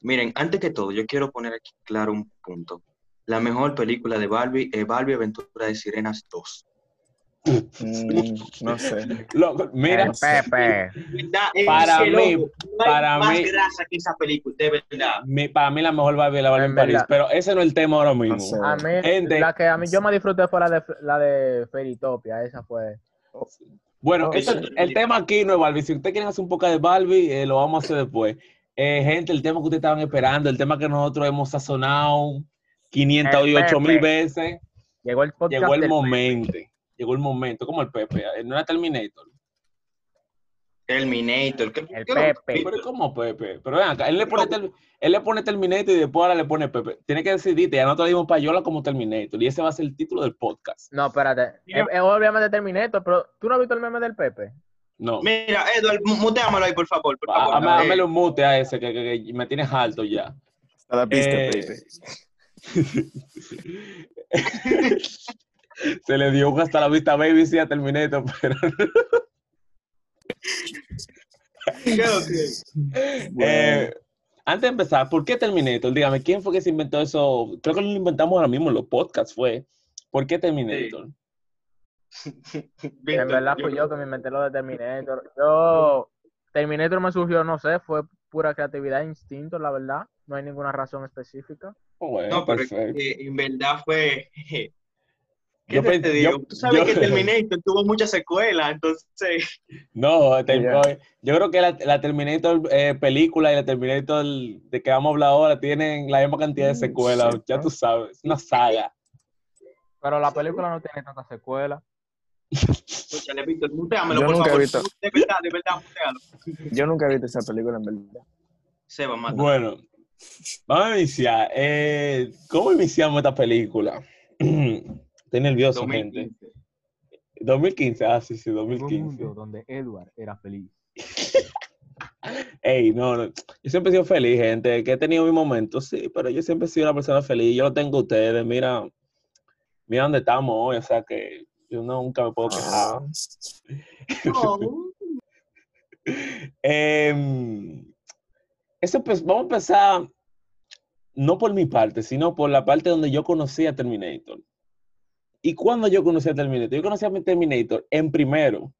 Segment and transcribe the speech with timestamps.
[0.00, 2.82] Miren, antes que todo, yo quiero poner aquí claro un punto.
[3.26, 6.64] La mejor película de Barbie es Barbie Aventura de Sirenas 2.
[7.80, 8.34] Mm,
[8.64, 9.26] no sé.
[9.34, 10.90] Loco, mira, El Pepe.
[11.66, 12.44] Para que, mí-
[12.76, 15.22] para más mí- grasa que esa película, de verdad.
[15.24, 17.60] mi- para mí la mejor Barbie es la Barbie en En París, pero ese no
[17.60, 18.36] es el tema ahora mismo.
[18.36, 18.56] No sé.
[18.62, 19.40] A mí, Gente.
[19.40, 22.96] la que a mí yo me disfruté fue la de, la de Feritopia, esa fue.
[24.00, 24.68] Bueno, Oh, esto- sí.
[24.76, 25.82] el tema aquí no es Barbie.
[25.82, 28.36] Si ustedes quieren hacer un poco de Barbie, eh, lo vamos a hacer después.
[28.80, 32.44] Eh, gente, el tema que ustedes estaban esperando, el tema que nosotros hemos sazonado
[32.90, 34.60] 508 mil veces,
[35.02, 35.60] Llegó el podcast.
[35.60, 36.52] llegó el del- momento.
[36.96, 39.26] Llegó el momento, como el Pepe, eh, no era Terminator.
[40.86, 41.72] Terminator.
[41.72, 42.62] ¿qué- El qué Pepe.
[42.64, 43.60] Pero ¿cómo Pepe?
[43.62, 44.44] Pero ven acá, él le pone,
[45.00, 46.98] él le pone Terminator y después ahora le pone Pepe.
[47.04, 49.96] Tiene que decidirte, ya nosotros dimos payola como Terminator y ese va a ser el
[49.96, 50.92] título del podcast.
[50.92, 51.60] No, espérate.
[51.66, 54.52] Es, es obviamente Terminator, pero ¿tú no has visto el meme del Pepe?
[54.98, 55.22] No.
[55.22, 57.16] Mira, Edward, mu- muteámoslo ahí, por favor.
[57.18, 57.84] Por favor.
[57.86, 60.34] Eh, un mute a ese que, que- que me tienes alto ya.
[60.88, 61.76] A la pista, Eh.
[66.06, 68.24] Se le dio un hasta la vista baby sí a Terminator,
[73.38, 73.90] eh,
[74.44, 75.92] antes de empezar, ¿por qué Terminator?
[75.92, 77.50] Dígame, ¿quién fue que se inventó eso?
[77.62, 79.64] Creo que lo inventamos ahora mismo en los podcasts, fue.
[80.10, 81.08] ¿Por qué Terminator?
[83.02, 85.32] Víctor, en verdad fui yo que me inventé lo de Terminator.
[85.36, 86.10] Yo,
[86.52, 90.06] Terminator me surgió, no sé, fue pura creatividad e instinto, la verdad.
[90.26, 91.74] No hay ninguna razón específica.
[91.98, 94.30] Oh, bueno, No, pero en verdad fue.
[95.66, 96.32] ¿Qué Yo te, digo?
[96.32, 99.60] yo- Tú sabes yo- que Terminator tuvo muchas secuelas, entonces.
[99.92, 100.98] No, te- Ya.
[101.20, 105.12] yo creo que la, la Terminator eh, película y la Terminator de que vamos a
[105.12, 107.62] hablar ahora tienen la misma cantidad de Mm, secuelas, sí, ya ¿no?
[107.62, 108.94] tú sabes, es una saga.
[110.00, 111.82] Pero la película no tiene tantas secuelas.
[112.50, 116.20] Escúchale, Víctor, muteámelo, Yo por nunca he visto- De verdad, de verdad, mutealo.
[116.72, 118.22] Yo nunca he visto esa película, en verdad.
[118.86, 119.34] Seba, mata.
[119.34, 119.76] Bueno,
[120.66, 121.50] vamos a iniciar.
[121.54, 124.02] Eh, ¿Cómo iniciamos esta película?
[124.38, 126.30] Estoy nervioso, gente.
[126.30, 126.46] 2015.
[127.40, 129.24] 2015, ah, sí, sí, Un 2015.
[129.24, 130.68] mundo donde Edward era feliz.
[132.62, 133.26] Ey, no, no,
[133.62, 136.66] yo siempre he sido feliz, gente, que he tenido mis momentos, sí, pero yo siempre
[136.66, 137.54] he sido una persona feliz.
[137.56, 138.86] Yo lo tengo a ustedes, mira,
[139.86, 143.00] mira dónde estamos hoy, o sea que yo nunca me puedo quejar.
[143.00, 143.06] Ah,
[144.34, 144.84] Oh.
[146.62, 147.84] Em,
[148.80, 150.08] eso pues, vamos a empezar
[151.14, 154.40] no por mi parte, sino por la parte donde yo conocí a Terminator.
[155.42, 156.76] ¿Y cuando yo conocí a Terminator?
[156.76, 158.72] Yo conocí a mi Terminator en primero.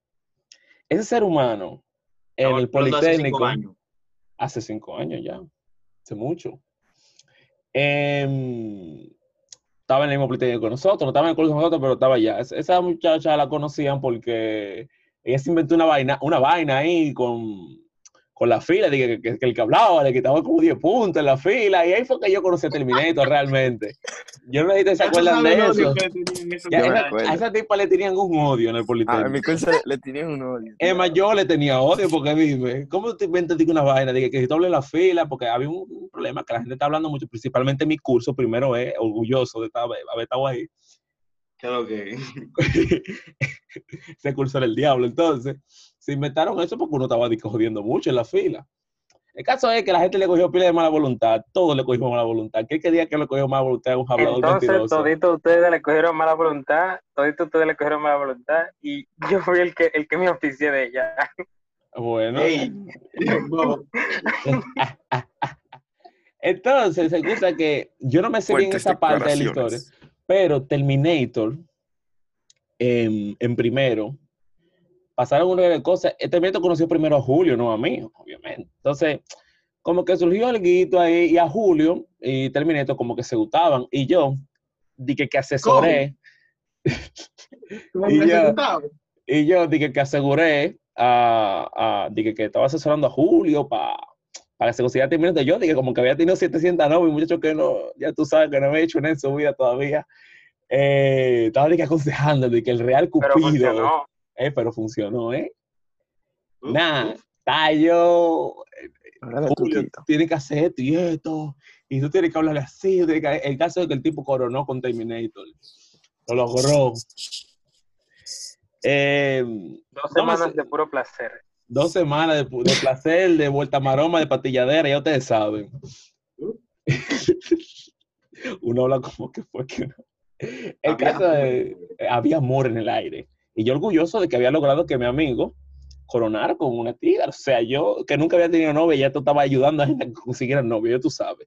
[0.88, 1.84] Ese ser humano
[2.36, 3.72] en el explotando hace cinco Politécnico años.
[4.38, 5.40] hace cinco años ya,
[6.02, 6.60] hace mucho.
[7.74, 9.10] Em,
[9.88, 11.92] estaba en el mismo Politécnico con nosotros, no estaba en el colegio con nosotros, pero
[11.94, 12.38] estaba allá.
[12.40, 14.86] Es- Esa muchacha la conocían porque
[15.24, 17.40] ella se inventó una vaina, una vaina ahí con,
[18.38, 21.18] con la fila, de que, que- que el que hablaba, le quitaba como 10 puntos
[21.20, 23.96] en la fila, y ahí fue que yo conocí a Terminator realmente.
[24.46, 25.94] Yo no sé si ustedes se acuerdan de eso.
[26.70, 29.26] Ya, esa- a esa tipa le tenían un odio en el Ah, Politécnico.
[29.26, 30.72] en mi curso le, tenían un odio.
[30.78, 34.12] Es más, yo le tenía odio porque dime, ¿cómo te inventas una vaina?
[34.12, 36.74] Dije que si tú hables la fila, porque había un, un problema que la gente
[36.74, 40.66] está hablando mucho, principalmente en mi curso, primero es orgulloso de estar, haber estado ahí.
[41.58, 42.16] ¿Qué es lo que?
[44.16, 45.06] Ese curso era el diablo.
[45.06, 45.56] Entonces,
[45.98, 48.66] se inventaron eso porque uno estaba jodiendo mucho en la fila.
[49.38, 52.10] El caso es que la gente le cogió pila de mala voluntad, todos le cogimos
[52.10, 52.66] mala voluntad.
[52.68, 53.96] ¿Qué quería que le cogió mala voluntad?
[53.96, 54.96] Un hablador Entonces, mentiroso.
[54.96, 59.60] toditos ustedes le cogieron mala voluntad, toditos ustedes le cogieron mala voluntad, y yo fui
[59.60, 61.14] el que, el que me oficié de ella.
[61.96, 62.40] Bueno.
[66.40, 69.78] Entonces, se gusta que yo no me sé bien esa parte de la historia,
[70.26, 71.54] pero Terminator,
[72.78, 74.16] en, en primero,
[75.14, 76.14] pasaron una de cosas.
[76.18, 78.68] eh, Terminator conoció primero a Julio, no a mí, obviamente.
[78.76, 79.20] Entonces,
[79.82, 84.06] como que surgió algo ahí, y a Julio y Terminator como que se gustaban, y
[84.06, 84.36] yo
[84.96, 86.14] dije que asesoré,
[87.92, 88.90] ¿Tú me Y presentado?
[89.26, 93.96] y yo dije que aseguré, a, a- dije que estaba asesorando a Julio para
[94.56, 95.44] para que se consiguiera Terminator.
[95.44, 98.58] Yo dije como que había tenido 700 novios, muchachos que no, ya tú sabes que
[98.58, 100.04] no había hecho nada en su vida todavía.
[100.68, 104.06] Eh, estaba dije, aconsejando de que el real Pero Cupido, funcionó.
[104.36, 105.52] eh, pero funcionó, ¿eh?
[106.60, 107.14] Nada,
[109.40, 110.02] de Julio, truquito.
[110.06, 111.56] tiene que hacer esto y esto,
[111.88, 113.04] y tú tienes que hablarle así.
[113.06, 115.46] que- El caso es que el tipo coronó con Terminator.
[116.28, 116.92] Lo logró.
[118.82, 119.42] Eh,
[119.90, 121.32] Dos no me semanas de puro placer.
[121.66, 125.70] dos semanas de, de placer, de vuelta maroma, de patilladera, ya ustedes saben.
[128.62, 129.94] Uno habla como que fue que no.
[130.38, 131.76] El Había caso eh,
[132.08, 133.28] había amor en el aire.
[133.54, 135.54] Y yo orgulloso de que había logrado que mi amigo
[136.06, 137.26] coronar con una tía.
[137.28, 140.12] O sea, yo que nunca había tenido novia, ya tú estabas ayudando a gente que
[140.12, 141.46] consiguieran novia, ya tú sabes.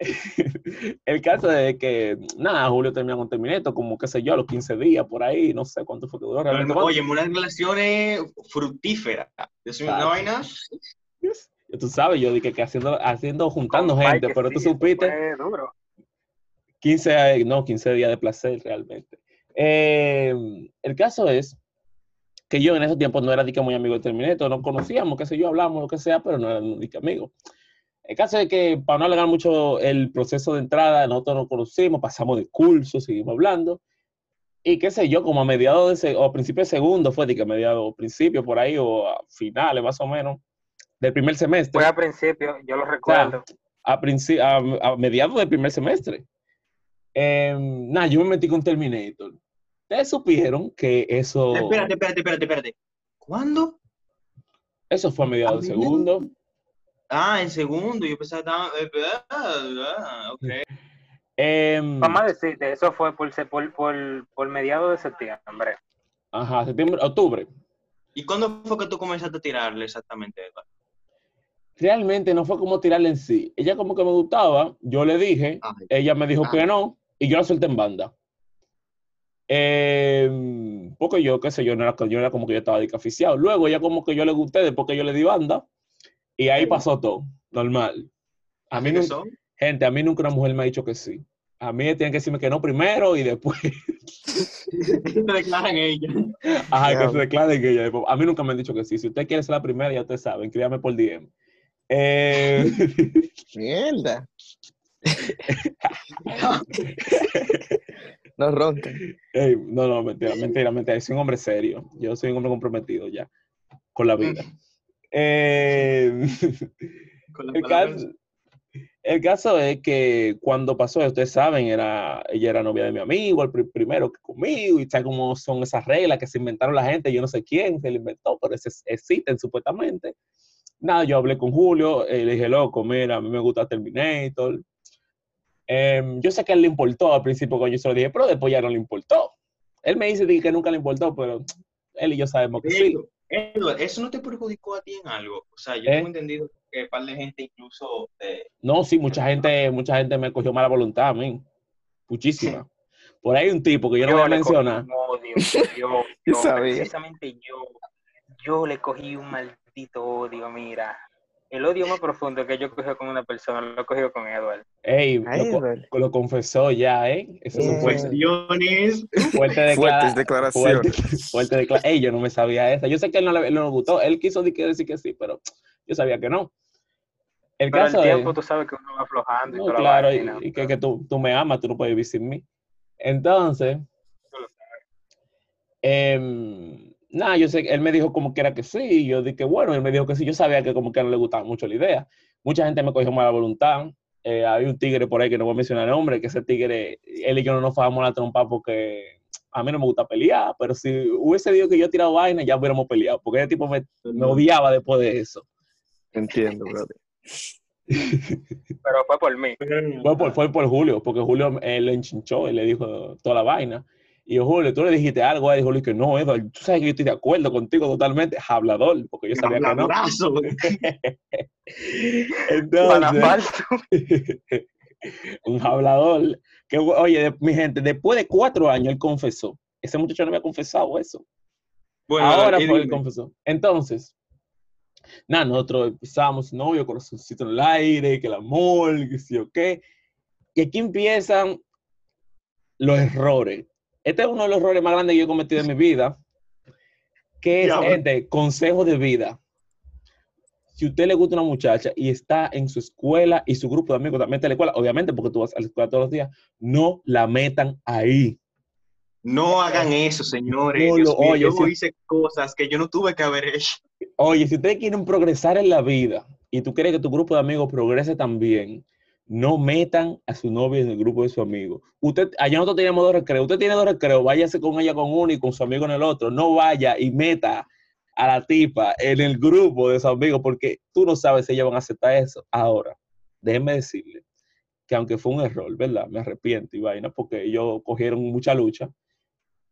[1.04, 4.46] el caso es que, nada, Julio terminó con Terminator, como qué sé yo, a los
[4.46, 6.72] 15 días por ahí, no sé cuánto fue que duró realmente.
[6.72, 8.20] Pero, Oye, unas relaciones
[8.50, 9.28] fructíferas.
[9.64, 10.42] Es una vaina.
[11.78, 15.06] Tú sabes, yo dije que haciendo, haciendo juntando Compa, gente, pero tú supiste.
[15.08, 15.72] fue duro.
[16.84, 19.18] 15, eh, no, 15 días de placer realmente.
[19.56, 20.34] Eh,
[20.82, 21.56] el caso es
[22.50, 25.24] que yo en esos tiempos no era que muy amigo de Terminator, no conocíamos, qué
[25.24, 27.32] sé yo, hablamos, lo que sea, pero no era de que amigo.
[28.02, 32.02] El caso es que, para no alargar mucho el proceso de entrada, nosotros nos conocimos,
[32.02, 33.80] pasamos de curso, seguimos hablando.
[34.62, 37.34] Y qué sé yo, como a mediados de, o a principios de segundo, fue de
[37.34, 40.36] que a mediados, o principio por ahí, o a finales más o menos,
[41.00, 43.42] del primer semestre Fue al principio, yo lo recuerdo.
[43.84, 46.24] a, princi- a, a mediados del primer semestre.
[47.14, 49.32] Nada, yo me metí con Terminator.
[49.82, 52.76] Ustedes supieron que eso, Espérate, espérate, espérate, espérate.
[53.18, 53.78] ¿Cuándo?
[54.88, 56.20] eso fue a mediados de segundo.
[57.08, 58.06] Ah, en segundo.
[58.06, 58.68] Yo pensaba que estaba.
[58.80, 60.44] eh, ah, ah, ok.
[61.36, 65.76] Em, Vamos a decirte, eso fue por, por, por, por mediados de septiembre.
[66.30, 67.46] ajá, septiembre, octubre.
[68.14, 70.40] ¿Y cuándo fue que tú comenzaste a tirarle exactamente?
[70.46, 70.70] Eduardo?
[71.76, 73.52] Realmente no fue como tirarle en sí.
[73.56, 76.50] Ella como que me gustaba, yo le dije, Ay, ella me dijo Ah.
[76.52, 78.14] que no, y yo la solté en banda.
[79.46, 82.86] Em, porque yo, qué sé yo, no era, yo era como que yo estaba de
[82.88, 83.36] que aficiado.
[83.36, 85.66] Luego ella como que yo le gusté después que yo le di banda,
[86.36, 88.10] y ahí pasó todo, normal.
[88.70, 89.30] A mí ¿así que nunca, son?
[89.56, 91.24] gente, a mí nunca una mujer me ha dicho que sí.
[91.60, 93.58] A mí tienen que decirme que no primero y después,
[95.24, 96.08] Te declaran ella.
[96.70, 97.12] ajá, que Diablo.
[97.12, 97.90] se declaren que ella.
[98.08, 98.98] A mí nunca me han dicho que sí.
[98.98, 101.30] Si usted quiere ser la primera, ya ustedes saben, escríbame por DM.
[101.88, 102.64] Eh,
[103.54, 104.26] Mierda.
[108.36, 108.98] No roncan.
[109.32, 111.00] ey, no, no, mentira, mentira, mentira.
[111.00, 111.84] Soy un hombre serio.
[112.00, 113.30] Yo soy un hombre comprometido ya
[113.92, 114.42] con la vida.
[115.16, 116.26] Eh,
[117.32, 118.08] Con la el, caso,
[119.04, 123.44] el caso es que cuando pasó, ustedes saben, era, ella era novia de mi amigo,
[123.44, 126.82] el pri- primero que conmigo, y sabe cómo son esas reglas que se inventaron la
[126.84, 130.16] gente, yo no sé quién se lo inventó, pero es- existen supuestamente.
[130.80, 134.60] Nada, yo hablé con Julio, eh, le dije, loco, mira, a mí me gusta Terminator.
[135.66, 138.26] Em, yo sé que él le importó al principio cuando yo se lo dije, pero
[138.26, 139.32] después ya no le importó.
[139.82, 141.42] Él me dice di que nunca le importó, pero
[141.94, 142.96] él y yo sabemos que sí.
[143.28, 145.38] Edward, ¿eso no te perjudicó a ti en algo?
[145.38, 145.94] O sea, yo ¿Eh?
[145.96, 150.16] tengo entendido que un par de gente incluso eh, No, sí, mucha gente, mucha gente
[150.18, 151.40] me cogió mala voluntad a mí.
[152.08, 152.68] Muchísima.
[153.22, 154.82] Por ahí un tipo que yo no voy a mencionar.
[154.84, 155.34] un odio.
[155.76, 156.74] Yo, Yo yo, sabía.
[156.74, 157.66] precisamente yo,
[158.44, 160.96] yo le cogí un maldito odio, mira.
[161.54, 164.64] El odio más profundo que yo cogido con una persona lo he cogido con Edward.
[164.82, 167.28] Ey, lo, co- lo confesó ya, ¿eh?
[167.42, 167.80] Eso es un Bien.
[167.80, 169.06] fuerte, cuestiones.
[169.32, 170.96] fuerte declara- Fuertes declaraciones.
[170.96, 172.88] Fuerte, fuerte decla- Ey, yo no me sabía esa.
[172.88, 174.00] Yo sé que él no le, no le gustó.
[174.02, 175.40] Él quiso decir que sí, pero
[175.86, 176.52] yo sabía que no.
[177.56, 178.14] El Pero caso el es...
[178.16, 180.38] tiempo tú sabes que uno va aflojando y toda claro, y, vaina.
[180.40, 182.44] y que, que tú, tú me amas, tú no puedes vivir sin mí.
[182.98, 183.78] Entonces,
[184.32, 184.48] Tú lo
[185.82, 189.22] em, nada, yo sé que él me dijo como que era que sí, y yo
[189.22, 191.44] dije, bueno, él me dijo que sí, yo sabía que como que no le gustaba
[191.44, 192.08] mucho la idea.
[192.42, 193.86] Mucha gente me cogió mala voluntad.
[194.22, 196.42] Eh, hay un tigre por ahí que no voy a mencionar el nombre, que ese
[196.42, 199.20] tigre, él y yo no nos fajamos la trompa porque
[199.52, 202.42] a mí no me gusta pelear, pero si hubiese dicho que yo he tirado vaina,
[202.42, 205.46] ya hubiéramos peleado, porque ese tipo me, me odiaba después de eso.
[206.12, 206.96] Entiendo, brother.
[207.86, 209.56] Pero fue por mí.
[210.02, 213.42] Fue por, fue por Julio, porque Julio eh, le enchinchó y le dijo toda la
[213.42, 213.84] vaina.
[214.26, 216.80] Y yo, Julio, tú le dijiste algo a él, Julio, que no, Eduardo, tú sabes
[216.80, 219.68] que yo estoy de acuerdo contigo totalmente, hablador, porque yo sabía que no.
[219.68, 220.34] Habladorazo.
[222.48, 223.62] Entonces,
[225.44, 229.58] un hablador, que oye, mi gente, después de cuatro años él confesó.
[229.82, 231.26] Ese muchacho no había confesado eso.
[232.08, 233.30] Bueno, Ahora fue él confesó.
[233.44, 234.16] Entonces,
[235.28, 239.82] nada, nosotros empezamos, novio, corazoncito en el aire, que el amor, que sí o qué.
[240.54, 241.60] Y aquí empiezan
[242.78, 243.66] los errores.
[244.04, 246.18] Este es uno de los errores más grandes que yo he cometido en mi vida,
[247.40, 249.40] que es, gente, consejo de vida.
[250.74, 253.92] Si a usted le gusta una muchacha y está en su escuela y su grupo
[253.92, 256.04] de amigos también está en la escuela, obviamente porque tú vas a la escuela todos
[256.04, 258.38] los días, no la metan ahí.
[259.22, 260.86] No hagan eso, señores.
[260.86, 263.46] No Dios lo- mío, oye, yo si- hice cosas que yo no tuve que haber
[263.54, 263.76] hecho.
[264.16, 267.40] Oye, si ustedes quieren progresar en la vida y tú quieres que tu grupo de
[267.40, 268.84] amigos progrese también,
[269.26, 271.82] no metan a su novia en el grupo de su amigo.
[272.00, 273.44] Usted, allá nosotros teníamos dos recreos.
[273.44, 276.02] Usted tiene dos recreos, váyase con ella con uno y con su amigo en el
[276.02, 276.30] otro.
[276.30, 277.66] No vaya y meta
[278.16, 281.66] a la tipa en el grupo de sus amigos porque tú no sabes si ellos
[281.66, 282.44] van a aceptar eso.
[282.50, 282.96] Ahora,
[283.40, 284.22] déjenme decirle
[284.86, 286.06] que aunque fue un error, ¿verdad?
[286.08, 288.90] Me arrepiento y vaina porque ellos cogieron mucha lucha.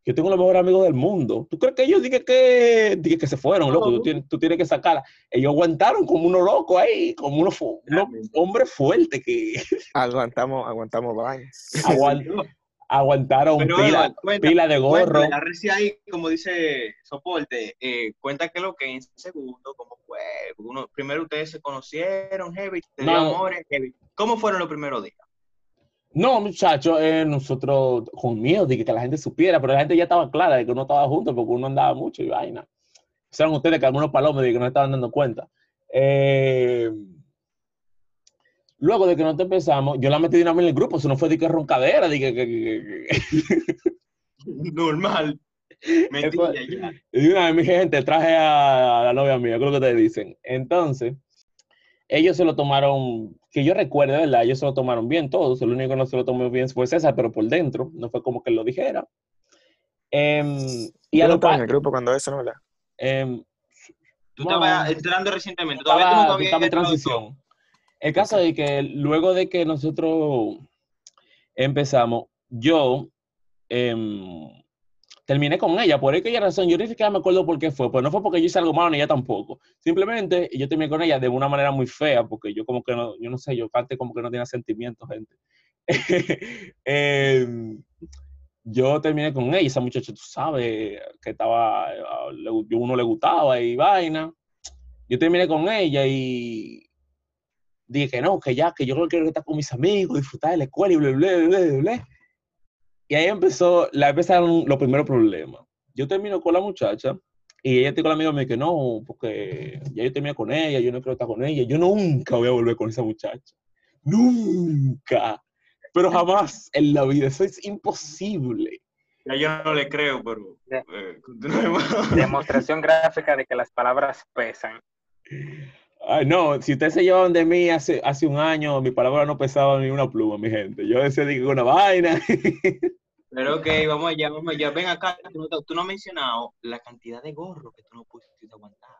[0.04, 1.46] Yo tengo los mejores amigos del mundo.
[1.50, 3.90] ¿Tú crees que ellos dije que, dije que se fueron, loco?
[3.90, 5.02] Tú tienes, tú tienes que sacarla.
[5.30, 9.54] Ellos aguantaron como unos locos ahí, como unos, fu- unos hombres fuertes que
[9.94, 11.14] Aguantamos, aguantamos
[11.84, 12.48] aguant-
[12.88, 15.04] aguantaron Pero, pila, cuenta, de gorro.
[15.04, 19.96] Cuéntale, la reci ahí, como dice Soporte, eh, cuenta que lo que en segundo, cómo
[20.06, 20.18] fue.
[20.58, 23.16] Uno, primero ustedes se conocieron, Heavy, No.
[23.34, 23.94] amores, Heavy.
[24.14, 25.16] ¿Cómo fueron los primeros días?
[26.14, 30.02] No, muchachos, eh, nosotros con miedo de que, la gente supiera, pero la gente ya
[30.04, 32.66] estaba clara de que uno estaba juntos porque uno andaba mucho y vaina.
[33.30, 35.48] Saben ustedes que algunos palomos de que no estaban dando cuenta.
[35.92, 36.90] Eh,
[38.78, 41.08] luego de que nosotros empezamos, yo la metí de una vez en el grupo, eso
[41.08, 43.92] no fue de que roncadera, de que, que- que- que-
[44.74, 45.40] Normal.
[46.10, 46.92] Mentira, ya.
[47.10, 50.36] Y una vez, mi gente, traje a la novia mía, creo que ustedes dicen.
[50.42, 51.14] Entonces,
[52.14, 54.42] ellos se lo tomaron, que yo recuerdo, ¿verdad?
[54.42, 55.62] Ellos se lo tomaron bien todos.
[55.62, 58.22] El único que no se lo tomó bien fue César, pero por dentro, no fue
[58.22, 59.08] como que lo dijera.
[60.10, 62.36] Em, y a lo en el grupo cuando eso, ¿no?
[62.38, 62.52] ¿verdad?
[62.98, 63.42] em,
[64.34, 65.82] Tú estabas entrando recientemente.
[65.84, 66.80] Todavía estaba, tú nunca habías estaba en todo.
[66.82, 67.42] transición.
[68.00, 70.58] El caso es que luego de que nosotros
[71.54, 73.08] empezamos, yo
[73.70, 74.61] em,
[75.32, 78.04] terminé con ella, por aquella razón, yo ni siquiera me acuerdo por qué fue, pues
[78.04, 79.60] no fue porque yo hice algo malo ni ella tampoco.
[79.78, 83.18] Simplemente yo terminé con ella de una manera muy fea, porque yo como que no,
[83.18, 85.34] yo no sé, yo parte como que no tenía sentimientos, gente.
[86.84, 87.82] Em,
[88.62, 91.88] yo terminé con ella, esa muchacha, tú sabes, que estaba,
[92.32, 94.30] le- uno le gustaba y vaina.
[95.08, 96.84] Yo terminé con ella y
[97.86, 100.64] dije que no, que ya, que yo quiero estar con mis amigos, disfrutar de la
[100.64, 102.08] escuela y bla, bla, bla, bla, bla.
[103.12, 105.60] Y ahí empezó, la empezaron los primeros problemas.
[105.94, 107.14] Yo termino con la muchacha
[107.62, 110.80] y ella está con la amiga me que no, porque ya yo terminé con ella,
[110.80, 113.54] yo no quiero estar con ella, yo nunca voy a volver con esa muchacha.
[114.02, 115.44] Nunca.
[115.92, 118.80] Pero jamás en la vida, eso es imposible.
[119.26, 121.20] Ya yo no le creo, pero eh.
[122.16, 124.80] Demostración gráfica de que las palabras pesan.
[126.08, 129.36] Ay, no, si ustedes se llevaban de mí hace, hace un año, mi palabra no
[129.36, 130.88] pesaba ni una pluma, mi gente.
[130.88, 132.18] Yo decía que una vaina.
[133.34, 134.70] Pero ok, vamos allá, vamos allá.
[134.70, 138.04] Ven acá, tú no, tú no has mencionado la cantidad de gorros que tú no
[138.04, 138.90] pudiste aguantar.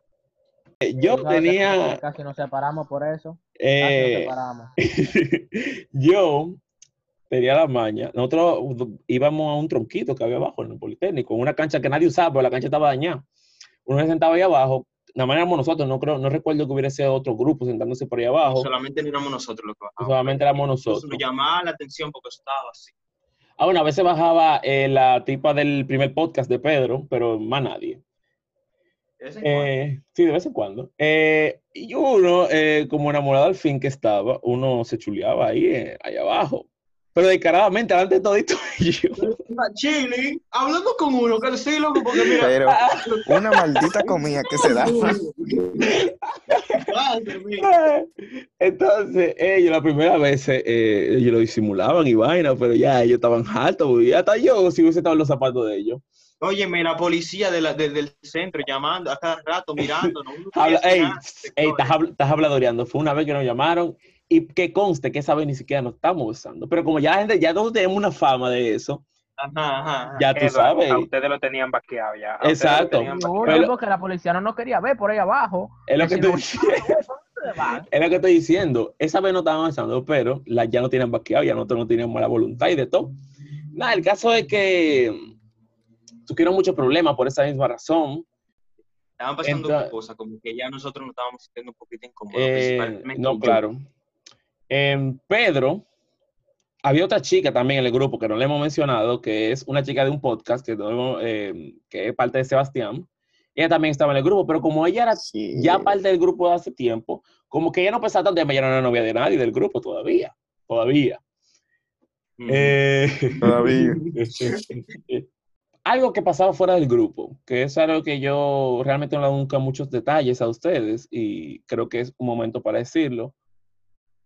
[0.97, 3.39] Yo sabes que tenía, Casi nos separamos por eso.
[3.55, 4.69] Casi nos eh, separamos.
[5.93, 6.55] yo
[7.29, 8.11] tenía la maña.
[8.15, 12.09] Nosotros íbamos a un tronquito que había abajo en el Politécnico, una cancha que nadie
[12.09, 13.25] usaba, pero la cancha estaba dañada.
[13.85, 16.91] Uno se sentaba ahí abajo, nada más éramos nosotros, no creo, no recuerdo que hubiera
[16.91, 20.65] sido otro grupo sentándose por ahí abajo, Solamente no éramos nosotros los que solamente éramos
[20.65, 21.11] Eso nosotros.
[21.11, 22.93] nos llamaba la atención porque estaba así.
[23.63, 27.63] Ah, bueno, a veces bajaba eh, la tipa del primer podcast de Pedro, pero más
[27.63, 28.03] nadie.
[29.21, 29.65] De vez en cuando.
[29.65, 30.91] Eh, sí, de vez en cuando.
[30.99, 32.49] Eh, y uno,
[32.91, 36.67] como enamorado al fin que estaba, uno se chuleaba ahí, ahí abajo.
[37.15, 39.11] Pero descaradamente, delante de todito yo.
[39.75, 42.47] Chile, hablando con uno, que sí, loco, porque mira.
[42.47, 42.71] Pero
[43.39, 44.87] una maldita comida que se da.
[48.59, 53.45] Entonces, ellos la primera vez, eh, ellos lo disimulaban y vaina, pero ya ellos estaban
[53.47, 56.01] hartos, y hasta yo, si hubiese estado en los zapatos de ellos.
[56.41, 60.25] Óyeme, la policía de la- de- del centro llamando a cada rato, mirando.
[60.25, 60.33] ¿no?
[60.33, 61.71] Uno Habla, ey, ey, sectores.
[61.71, 62.85] estás, habl- estás habladoreando.
[62.85, 63.97] Fue una vez que nos llamaron
[64.37, 66.69] y que conste que esa vez ni siquiera nos estamos besando.
[66.69, 69.05] Pero como ya la gente, ya todos tenemos una fama de eso,
[69.37, 70.19] Ajá, ajá, ajá.
[70.21, 70.91] ya tú Eduardo, sabes.
[70.91, 72.35] A ustedes lo tenían vaqueado ya.
[72.41, 72.99] a Exacto.
[72.99, 73.43] tenían No.
[73.45, 75.71] Pero- porque la policía no nos quería ver por ahí abajo.
[75.87, 76.79] Es lo que si estoy diciendo.
[77.91, 78.95] Es lo que estoy diciendo.
[79.01, 82.15] Esa vez no estaban besando, pero la, ya no tienen vaqueado, ya nosotros no teníamos
[82.15, 83.11] mala voluntad y de todo.
[83.73, 85.13] Nada, el caso es que
[86.27, 88.25] tuvieron muchos problemas por esa misma razón.
[89.13, 92.41] Estaban pasando Entonces- cosas, como que ya nosotros nos estábamos sintiendo un poquito incómodos.
[92.41, 93.73] Eh, principalmente no, yo.
[95.27, 95.85] Pedro,
[96.83, 99.83] había otra chica también en el grupo que no le hemos mencionado, que es una
[99.83, 103.07] chica de un podcast que, que es parte de Sebastián.
[103.55, 105.57] Ella también estaba en el grupo, pero como ella era Sí.
[105.63, 108.67] ya parte del grupo de hace tiempo, como que ella no pensaba tanto, ella no
[108.69, 110.35] era novia de nadie del grupo todavía,
[110.67, 111.21] todavía.
[112.39, 113.95] Eh, Todavía.
[115.85, 119.37] algo que pasaba fuera del grupo, que es algo que yo realmente no le doy
[119.39, 123.35] nunca muchos detalles a ustedes y creo que es un momento para decirlo.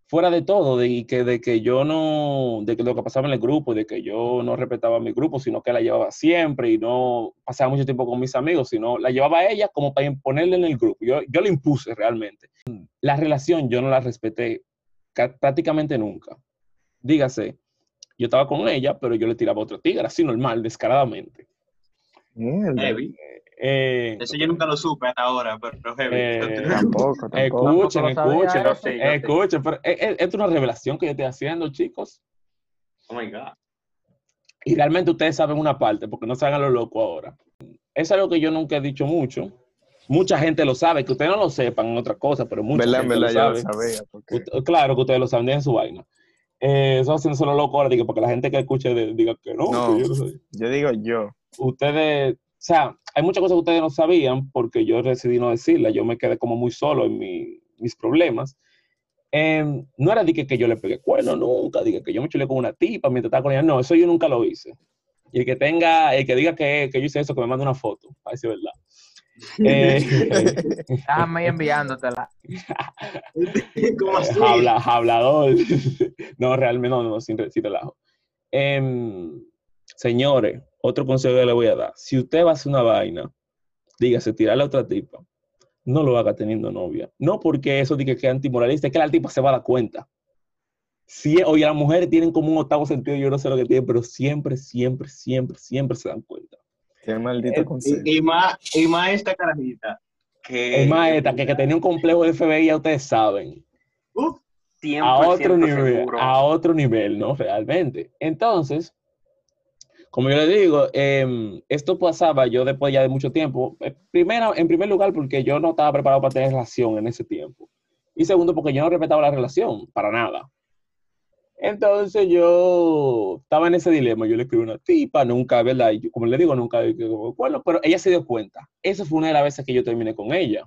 [0.09, 3.27] Fuera de todo, de y que, de que yo no, de que lo que pasaba
[3.27, 6.13] en el grupo, de que yo no respetaba a mi grupo, sino que la llevaba
[6.13, 9.93] siempre y no pasaba mucho tiempo con mis amigos, sino la llevaba a ella como
[9.93, 10.99] para imponerle en el grupo.
[11.05, 12.51] Yo, yo la impuse realmente.
[13.01, 14.63] La relación yo no la respeté
[15.13, 16.37] ca- prácticamente nunca.
[17.01, 17.57] Dígase,
[18.17, 21.49] yo estaba con ella, pero yo le tiraba a otro tigre, así normal, descaradamente.
[22.35, 22.95] Mierda.
[23.59, 26.15] Eh, Eso yo nunca lo supe hasta ahora, pero heavy.
[26.15, 27.71] Eh, Tampoco, tampoco.
[27.71, 28.99] escuchen, Tampoco escuchen, sí.
[29.03, 32.21] escuchen, pero es, es- una revelación que yo estoy haciendo, chicos.
[33.09, 33.53] oh my God.
[34.65, 37.37] Y realmente ustedes saben una parte, porque no se hagan lo loco ahora.
[37.95, 39.51] Es algo que yo nunca he dicho mucho.
[40.09, 43.03] Mucha gente lo sabe, que ustedes no lo sepan en otra cosa, pero mucha ¿Verdad?
[43.05, 43.89] En gente verdad, lo ya lo sabe.
[43.93, 44.09] sabía.
[44.11, 44.35] Porque...
[44.37, 46.05] Usted- claro que ustedes lo saben, en su vaina.
[46.61, 49.97] Eh, eso haciendo solo loco ahora, porque la gente que escuche diga que no, No.
[49.97, 50.41] que yo no sé.
[50.53, 51.31] Yo digo yo.
[51.59, 52.37] Ustedes,
[52.67, 55.95] sea, hay muchas cosas que ustedes no sabían porque yo decidí no decirlas.
[55.95, 58.57] Yo me quedé como muy solo en mi- mis problemas.
[59.31, 62.47] Em, no era de que, yo le pegué cuerno nunca, dije que yo me chulé
[62.47, 63.63] con una tipa mientras estaba con ella.
[63.63, 64.73] No, eso yo nunca lo hice.
[65.33, 67.63] Y el que tenga, el que diga que, que yo hice eso, que me mande
[67.65, 68.73] una foto, para decir verdad.
[69.67, 70.01] Eh,
[70.89, 72.31] Déjame enviándotela.
[73.99, 74.39] ¿Cómo así?
[74.43, 75.55] Habla, hablador.
[76.39, 77.97] no, realmente no, no, sin, sin relajo.
[78.51, 79.43] Em,
[79.85, 81.93] señores, otro consejo que le voy a dar.
[81.97, 83.31] Si usted va a hacer una vaina,
[83.99, 85.19] dígase, tirarle a otra tipa,
[85.85, 87.11] no lo haga teniendo novia.
[87.19, 89.63] No porque eso diga que es antimoralista, es que la tipa se va a dar
[89.63, 90.09] cuenta.
[91.07, 93.87] Si, oye, las mujeres tienen como un octavo sentido, yo no sé lo que tienen,
[93.87, 96.57] pero siempre, siempre, siempre, siempre se dan cuenta.
[97.05, 98.03] Qué maldito Eh, consejo.
[98.05, 100.01] Y, y más, y más esta carajita.
[100.43, 103.65] Que, Es más, esta, que, que tenía un complejo de FBI, ya ustedes saben.
[104.15, 104.39] Uf,
[104.83, 106.21] 100% a otro nivel, seguro.
[106.21, 107.37] a otro nivel, ¿no?
[107.37, 108.11] Realmente.
[108.19, 108.93] Entonces,
[110.17, 113.77] como yo le digo, em, esto pasaba yo después ya de mucho tiempo.
[113.81, 117.23] Eh, Primero, en primer lugar, porque yo no estaba preparado para tener relación en ese
[117.23, 117.69] tiempo.
[118.15, 120.51] Y segundo, porque yo no respetaba la relación, para nada.
[121.59, 124.27] Entonces yo estaba en ese dilema.
[124.27, 125.91] Yo le escribí a una tipa, nunca, ¿verdad?
[125.91, 126.81] Y yo, como le digo, nunca,
[127.37, 128.67] bueno, pero ella se dio cuenta.
[128.83, 130.67] Esa fue una de las veces que yo terminé con ella.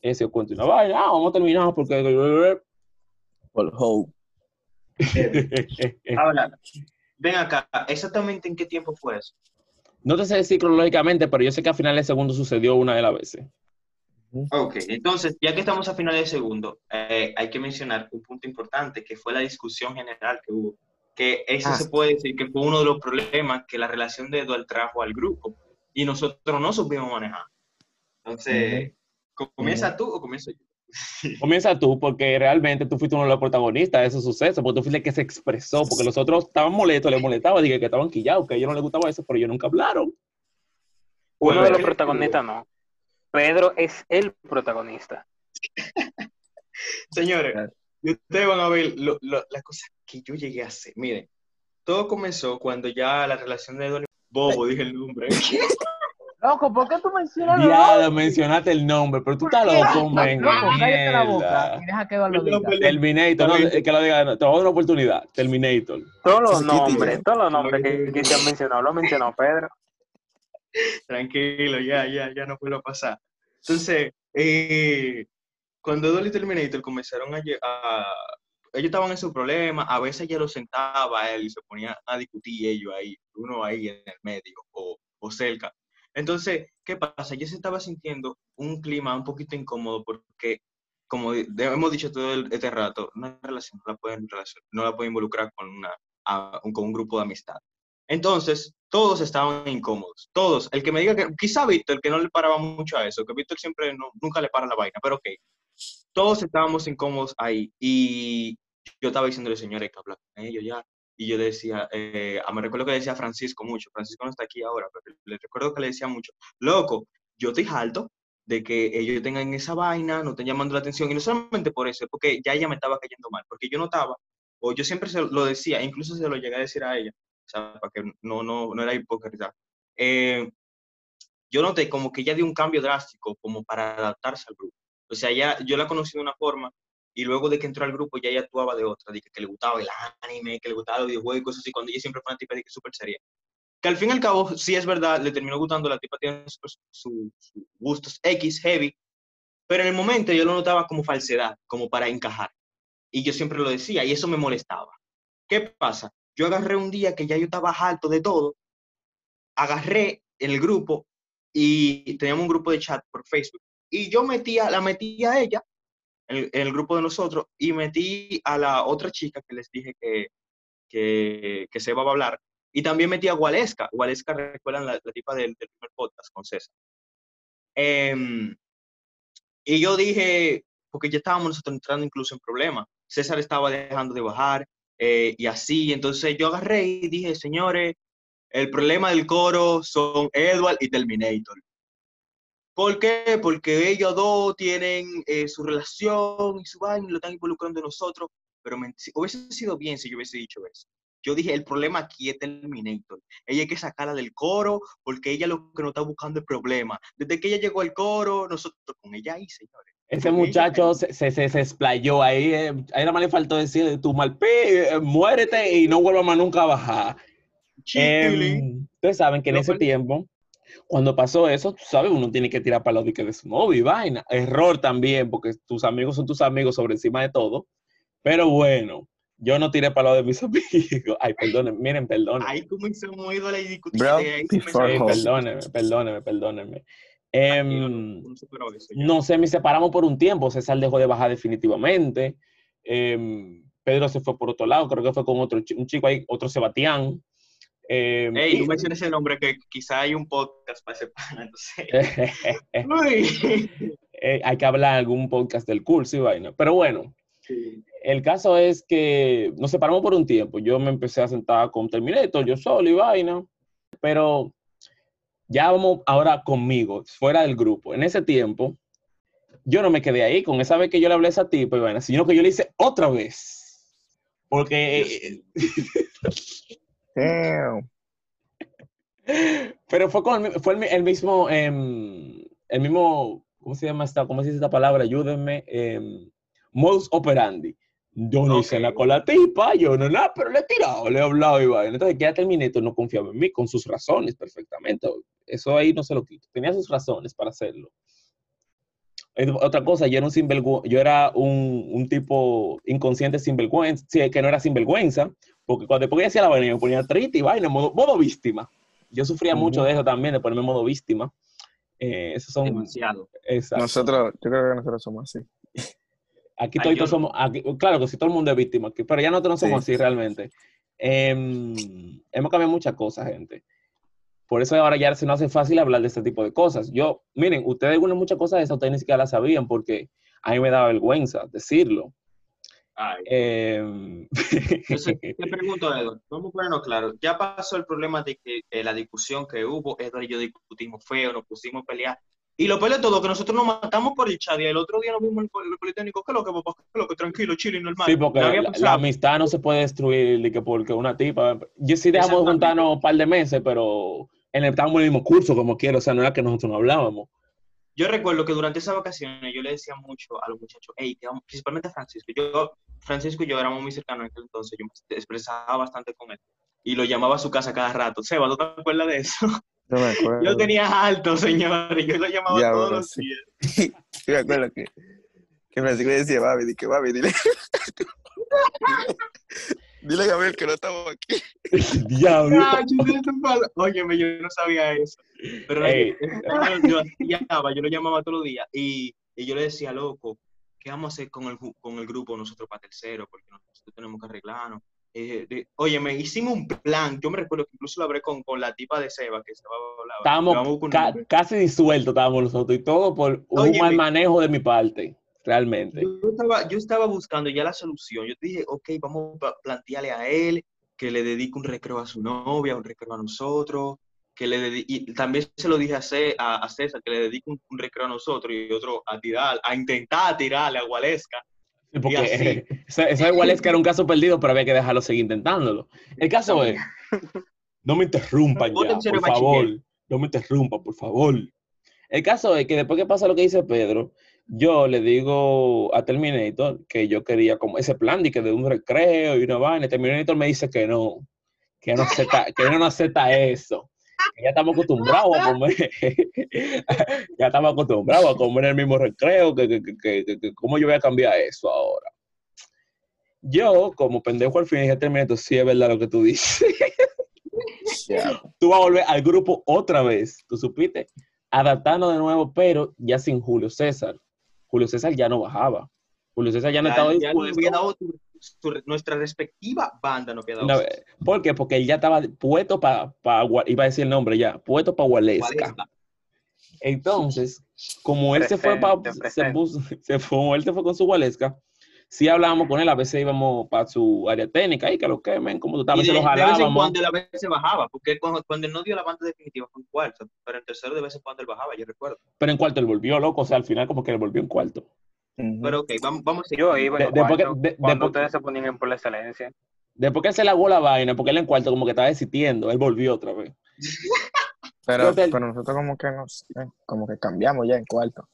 [0.00, 2.60] Ella se dio cuenta y vaina, ah, vamos a terminar porque
[3.50, 4.12] Por hope.
[6.16, 6.56] ahora,
[7.22, 9.34] ven acá, exactamente en qué tiempo fue eso.
[10.02, 12.96] No te sé decir cronológicamente, pero yo sé que a final de segundo sucedió una
[12.96, 13.46] de las veces.
[14.50, 18.48] Ok, entonces, ya que estamos a finales de segundo, eh, hay que mencionar un punto
[18.48, 20.74] importante, que fue la discusión general que hubo.
[21.14, 21.74] Que ese Ah.
[21.74, 25.02] se puede decir que fue uno de los problemas que la relación de Eduard trajo
[25.02, 25.54] al grupo.
[25.94, 27.44] Y nosotros no supimos manejar.
[28.24, 28.92] Entonces,
[29.34, 30.56] ¿comienza tú o comienzo yo?
[31.40, 34.82] Comienza tú, porque realmente tú fuiste uno de los protagonistas de ese suceso, porque tú
[34.84, 38.10] fuiste el que se expresó, porque los otros estaban molestos, les molestaba, dije que estaban
[38.10, 40.14] quillados, que a ellos no les gustaba eso, pero ellos nunca hablaron.
[41.38, 42.66] Uno de los ¿qué- protagonistas no.
[43.30, 45.26] Pedro es el protagonista.
[47.10, 47.54] Señores,
[48.02, 50.92] ustedes van a ver lo- lo- las cosas que yo llegué a hacer.
[50.96, 51.28] Miren,
[51.84, 54.04] todo comenzó cuando ya la relación de Eduard...
[54.30, 55.28] Bobo, dije el nombre.
[56.42, 60.40] Loco, ¿por qué tú mencionas los Ya mencionaste el nombre, pero tú estás loco, men.
[60.42, 62.70] Loco, cállate la boca y deja que diga.
[62.80, 65.24] Terminator, no, eh, que lo diga, no, te voy a dar una oportunidad.
[65.32, 66.00] Terminator.
[66.24, 69.68] Todos los nombres, todos los nombres que, que se han mencionado, lo mencionó Pedro.
[71.06, 73.18] Tranquilo, ya, ya, ya no puedo pasar.
[73.60, 75.26] Entonces, eh,
[75.80, 78.06] cuando Dolly y Terminator comenzaron a, a-
[78.72, 81.96] Ellos estaban en su problema, a veces ella lo sentaba a él y se ponía
[82.06, 85.72] a discutir ellos ahí, uno ahí en el medio o, o cerca.
[86.14, 87.34] Entonces, ¿qué pasa?
[87.34, 90.60] Yo se estaba sintiendo un clima un poquito incómodo porque,
[91.08, 93.92] como hemos dicho todo el- este rato, una relación no
[94.84, 95.68] la pueden, involucrar con,
[96.26, 97.56] a- un grupo de amistad.
[98.08, 100.68] Entonces, todos estaban incómodos, todos.
[100.72, 103.32] El que me diga que, quizá Víctor, que no le paraba mucho a eso, que
[103.34, 105.28] Víctor siempre, nunca le para la vaina, pero ok.
[106.12, 108.54] Todos estábamos incómodos ahí y
[109.00, 110.84] yo estaba diciéndole, señores, que hablar con ellos ya.
[111.16, 114.30] Y yo decía, eh, ah, me recuerdo que le decía a Francisco mucho, Francisco no
[114.30, 117.06] está aquí ahora, pero le recuerdo que le decía mucho, loco,
[117.38, 118.10] yo estoy alto
[118.46, 121.88] de que ellos tengan esa vaina, no estén llamando la atención, y no solamente por
[121.88, 124.16] eso, es porque ya ella me estaba cayendo mal, porque yo notaba,
[124.60, 127.48] o yo siempre se lo decía, incluso se lo llegué a decir a ella, o
[127.48, 129.54] sea, para que no, no, no era hipócrita.
[129.96, 130.50] Eh,
[131.50, 134.74] yo noté como que ella dio un cambio drástico como para adaptarse al grupo.
[135.10, 136.70] O sea, ya, yo la conocí de una forma
[137.14, 139.46] y luego de que entró al grupo ya ella actuaba de otra, de que, le
[139.46, 139.88] gustaba el
[140.20, 142.54] anime, que le gustaba los videojuegos y cosas así, cuando ella siempre fue una tipa
[142.54, 143.18] de que súper seria.
[143.80, 146.44] Que al fin y al cabo, sí es verdad, le terminó gustando, la tipa tiene
[146.46, 148.94] sus su, su gustos X, heavy,
[149.66, 152.50] pero en el momento yo lo notaba como falsedad, como para encajar.
[153.10, 154.92] Y yo siempre lo decía y eso me molestaba.
[155.48, 156.12] ¿Qué pasa?
[156.34, 158.56] Yo agarré un día que ya yo estaba harto de todo,
[159.54, 161.06] agarré el grupo
[161.52, 165.62] y teníamos un grupo de chat por Facebook y yo metía, la metí a ella
[166.28, 169.94] en en el grupo de nosotros y metí a la otra chica que les dije
[170.00, 170.28] que,
[170.88, 172.40] que, que se iba a hablar
[172.72, 173.88] y también metí a Waleska.
[173.92, 176.74] Waleska, recuerdan la, la tipa del, del primer podcast con César.
[177.74, 178.54] Em,
[179.64, 182.86] y yo dije, porque ya estábamos nosotros entrando incluso en problemas.
[183.06, 184.66] César estaba dejando de bajar
[184.98, 185.92] eh, y así.
[185.92, 187.94] Entonces yo agarré y dije, señores,
[188.50, 191.60] el problema del coro son Edward y Terminator.
[192.74, 193.38] ¿Por qué?
[193.42, 198.28] Porque ellos dos tienen eh, su relación y su vaina lo están involucrando en nosotros.
[198.62, 200.86] Pero me- si- hubiese sido bien si yo hubiese dicho eso.
[201.24, 203.20] Yo dije, el problema aquí es Terminator.
[203.46, 206.98] Ella hay que sacarla del coro porque ella lo que no está buscando es problema.
[207.16, 209.94] Desde que ella llegó al coro, nosotros con ella ahí, señores.
[210.08, 212.52] Ese ella muchacho se, se, se, explayó ahí.
[212.52, 216.36] eh, Ahí nada más le faltó decir, tu malpi, eh, muérete y no vuelva más
[216.36, 217.16] nunca a bajar.
[217.94, 220.26] Em, ustedes saben que en ese tiempo,
[220.86, 223.78] cuando pasó eso, tú sabes, uno tiene que tirar para los diques de su novio
[223.78, 224.24] y vaina.
[224.28, 227.66] Error también, porque tus amigos son tus amigos sobre encima de todo.
[228.22, 229.08] Pero bueno,
[229.38, 231.16] yo no tiré para los de mis amigos.
[231.20, 232.44] Ay, perdónenme, miren, perdónenme.
[232.48, 234.00] Ahí comenzamos a ir a la discutir.
[235.06, 236.84] Perdónenme, perdónenme, perdónenme.
[237.32, 238.22] Em,
[238.94, 240.50] No sé, me separamos por un tiempo.
[240.50, 242.36] César dejó de bajar definitivamente.
[242.84, 246.24] Em, Pedro se fue por otro lado, creo que fue con otro un chico ahí,
[246.28, 247.22] otro Sebastián.
[247.88, 251.42] Em, Ey, no menciones ese nombre que quizá hay un podcast para ese pana,
[252.72, 253.88] entonces.
[254.24, 256.52] Eh, hay que hablar algún podcast del curso y vaina.
[256.52, 257.82] Pero bueno, Sí.
[258.04, 260.60] el caso es que nos separamos por un tiempo.
[260.60, 263.44] Yo me empecé a sentar con Terminator, yo solo y vaina.
[264.00, 264.52] Pero
[265.48, 267.94] ya vamos ahora conmigo, fuera del grupo.
[267.94, 268.76] En ese tiempo,
[269.64, 271.76] yo no me quedé ahí con esa vez que yo le hablé a esa tipa
[271.76, 273.84] y vaina, sino que yo le hice otra vez.
[274.48, 275.42] Porque,
[277.14, 277.88] Damn.
[279.88, 284.26] pero fue con fue el, el mismo, em, el mismo, ¿cómo se llama esta?
[284.26, 285.04] ¿Cómo se dice esta palabra?
[285.04, 285.64] Ayúdenme.
[285.66, 286.30] em,
[286.72, 287.76] modus operandi.
[288.14, 288.82] Yo no hice Ok.
[288.82, 291.66] nada con la tipa, yo no nada, pero le he tirado, le he hablado y
[291.66, 291.94] vaina.
[291.94, 295.08] Entonces, que ya terminé, no confiaba en mí, con sus razones, perfectamente.
[295.46, 296.46] Eso ahí no se lo quito.
[296.52, 297.90] Tenía sus razones para hacerlo.
[299.34, 304.42] Eh, Otra cosa, yo era un sinvergüenza, yo era un, un tipo inconsciente sinvergüenza, que
[304.42, 305.30] no era sinvergüenza,
[305.66, 308.16] porque cuando después que hacía la vaina, yo me ponía triste y vaina, modo, modo
[308.18, 308.68] víctima.
[309.10, 311.32] Yo sufría mucho de eso también, de ponerme en modo víctima.
[311.98, 313.28] Eh, esos son, Demasiado.
[313.44, 313.82] exacto.
[313.84, 315.46] Nosotros, yo creo que nosotros somos así.
[316.58, 317.28] Aquí Ay, toditos yo no.
[317.28, 319.56] somos, aquí- claro que sí, todo el mundo es víctima, aquí, pero ya nosotros no
[319.68, 319.92] somos Sí.
[319.92, 320.50] así realmente.
[320.98, 321.74] Em,
[322.32, 323.64] hemos cambiado muchas cosas, gente.
[324.46, 326.90] Por eso ahora ya se nos hace fácil hablar de este tipo de cosas.
[326.92, 330.10] Yo, miren, ustedes algunas muchas cosas de esas ustedes ni siquiera las sabían porque
[330.42, 332.12] a mí me daba vergüenza decirlo.
[333.24, 334.28] Em,
[334.70, 337.12] Entonces, te pregunto, Edward, vamos a ponernos claro.
[337.20, 341.04] Ya pasó el problema de que eh, la discusión que hubo, Edward y yo discutimos
[341.04, 342.18] feo, nos pusimos a pelear.
[342.56, 345.00] Y lo peor de todo, que nosotros nos matamos por el chat y el otro
[345.00, 346.22] día nos vimos en el, pol- el Politécnico.
[346.22, 346.74] ¿Qué es lo que, papá?
[346.92, 347.16] ¿Qué lo que?
[347.16, 348.10] Tranquilo, chile, normal.
[348.10, 348.40] sí, porque
[348.78, 351.58] la, amistad no se puede destruir de que porque una tipa.
[351.76, 355.10] Yo sí dejamos de juntarnos un par de meses, pero en el, estábamos en el
[355.12, 357.28] mismo curso, como quiero, o sea, no era que nosotros no hablábamos.
[357.94, 361.26] Yo recuerdo que durante esas vacaciones yo le decía mucho a los muchachos, hey, te
[361.26, 362.32] amo", principalmente a Francisco.
[362.34, 366.30] Yo, Francisco y yo éramos muy cercanos en aquel entonces, yo me expresaba bastante con
[366.30, 366.38] él.
[366.84, 368.22] Y lo llamaba a su casa cada rato.
[368.22, 369.46] Seba, ¿tú te acuerdas de eso?
[369.88, 370.42] No me acuerdo.
[370.42, 372.06] Yo tenía alto, señores.
[372.06, 373.22] Yo lo llamaba Ya, todos bueno, los sí.
[373.22, 373.40] días.
[374.26, 374.84] Yo me acuerdo que,
[375.70, 377.32] que Francisco le decía, Babi, di que Babi, dile.
[380.02, 381.42] dile a Gabriel que no estamos aquí.
[382.08, 382.64] Diablo.
[383.74, 385.18] Óyeme, yo no sabía eso.
[385.66, 386.14] Pero Ey.
[386.88, 387.38] yo, yo,
[387.74, 390.38] yo lo llamaba todos los días y, y yo le decía, loco,
[390.78, 393.26] ¿qué vamos a hacer con el, con el grupo nosotros para tercero?
[393.30, 394.80] Porque nosotros tenemos que arreglarnos.
[395.14, 397.20] Eh, de- óyeme, hicimos un plan.
[397.22, 399.74] Yo me recuerdo que incluso lo hablé con, con la tipa de Seba, que Seba
[400.00, 400.20] hablaba.
[400.54, 403.78] Estábamos ca- casi disueltos, estábamos nosotros, y todo por un Óyeme.
[403.78, 406.02] mal manejo de mi parte, realmente.
[406.02, 408.26] Yo estaba, yo estaba buscando ya la solución.
[408.26, 410.64] Yo dije, ok, vamos a plantearle a él
[410.96, 413.96] que le dedique un recreo a su novia, un recreo a nosotros,
[414.34, 417.20] que le dedi- y también se lo dije a, Ce- a, a César, que le
[417.20, 421.38] dedique un, un recreo a nosotros y otro a tirar, a intentar tirarle a Gualesca.
[422.00, 422.62] Porque así.
[422.88, 425.88] eso, eso igual es que era un caso perdido, pero había que dejarlo seguir intentándolo.
[426.16, 426.78] El caso es,
[427.84, 429.80] no me interrumpan ya, por favor.
[430.08, 431.34] No me interrumpan, por favor.
[432.08, 434.12] El caso es que después que pasa lo que dice Pedro,
[434.46, 438.68] yo le digo a Terminator que yo quería como ese plan de que de un
[438.68, 439.88] recreo y una vaina.
[439.88, 441.26] Terminator me dice que no,
[441.80, 443.88] que no acepta, que no acepta eso.
[444.36, 445.74] Que ya estamos acostumbrados a comer,
[447.38, 450.94] ya estamos acostumbrados a comer el mismo recreo, que, que, que, que- ¿cómo yo voy
[450.94, 452.08] a cambiar eso ahora?
[453.40, 456.62] Yo, como pendejo al fin, dije, Terminator, sí es verdad lo que tú dices.
[458.08, 458.40] Ya.
[458.58, 461.06] tú vas a volver al grupo otra vez, ¿tú supiste?
[461.50, 464.16] Adaptando de nuevo, pero ya sin Julio César.
[464.72, 465.88] Julio César ya no bajaba.
[466.34, 467.58] Julio César ya no estaba ya dispuesto.
[467.58, 468.18] había dado tu-
[468.58, 470.66] tu- nuestra respectiva banda nos había dado.
[470.68, 470.80] No,
[471.24, 471.52] ¿Por qué?
[471.52, 473.14] Porque él ya estaba puesto para,
[473.66, 475.76] iba a decir el nombre ya, puesto para Gualesca.
[476.80, 477.62] Entonces,
[478.02, 478.94] como él se fue para,
[479.30, 479.52] se,
[480.02, 481.54] se fue, él se fue con su Gualesca,
[482.12, 485.58] sí hablábamos con él, a veces íbamos para su área técnica, y que lo quemen,
[485.58, 486.76] como tú Y estabas, de, se lo de vez en jalábamos.
[486.82, 489.66] cuando él a veces se bajaba, porque cuando, cuando él no dio la banda definitiva
[489.72, 492.18] fue en cuarto, pero en tercero de vez en cuando él bajaba, yo recuerdo.
[492.36, 494.48] Pero en cuarto él volvió loco, o sea, al final como que él volvió en
[494.48, 494.84] cuarto.
[495.38, 495.60] Ujú.
[495.62, 496.64] Pero ok, vamos, vamos a seguir.
[496.66, 498.88] Yo iba en De- después que- cuarto de- cuando después que- ustedes se ponían por
[498.88, 499.50] la excelencia.
[499.94, 502.08] Después que él se le aguó la vaina, porque él en cuarto como que estaba
[502.08, 503.52] desistiendo, él volvió otra vez.
[504.84, 508.28] Pero, pero nosotros como que nos, eh, como que cambiamos ya en cuarto.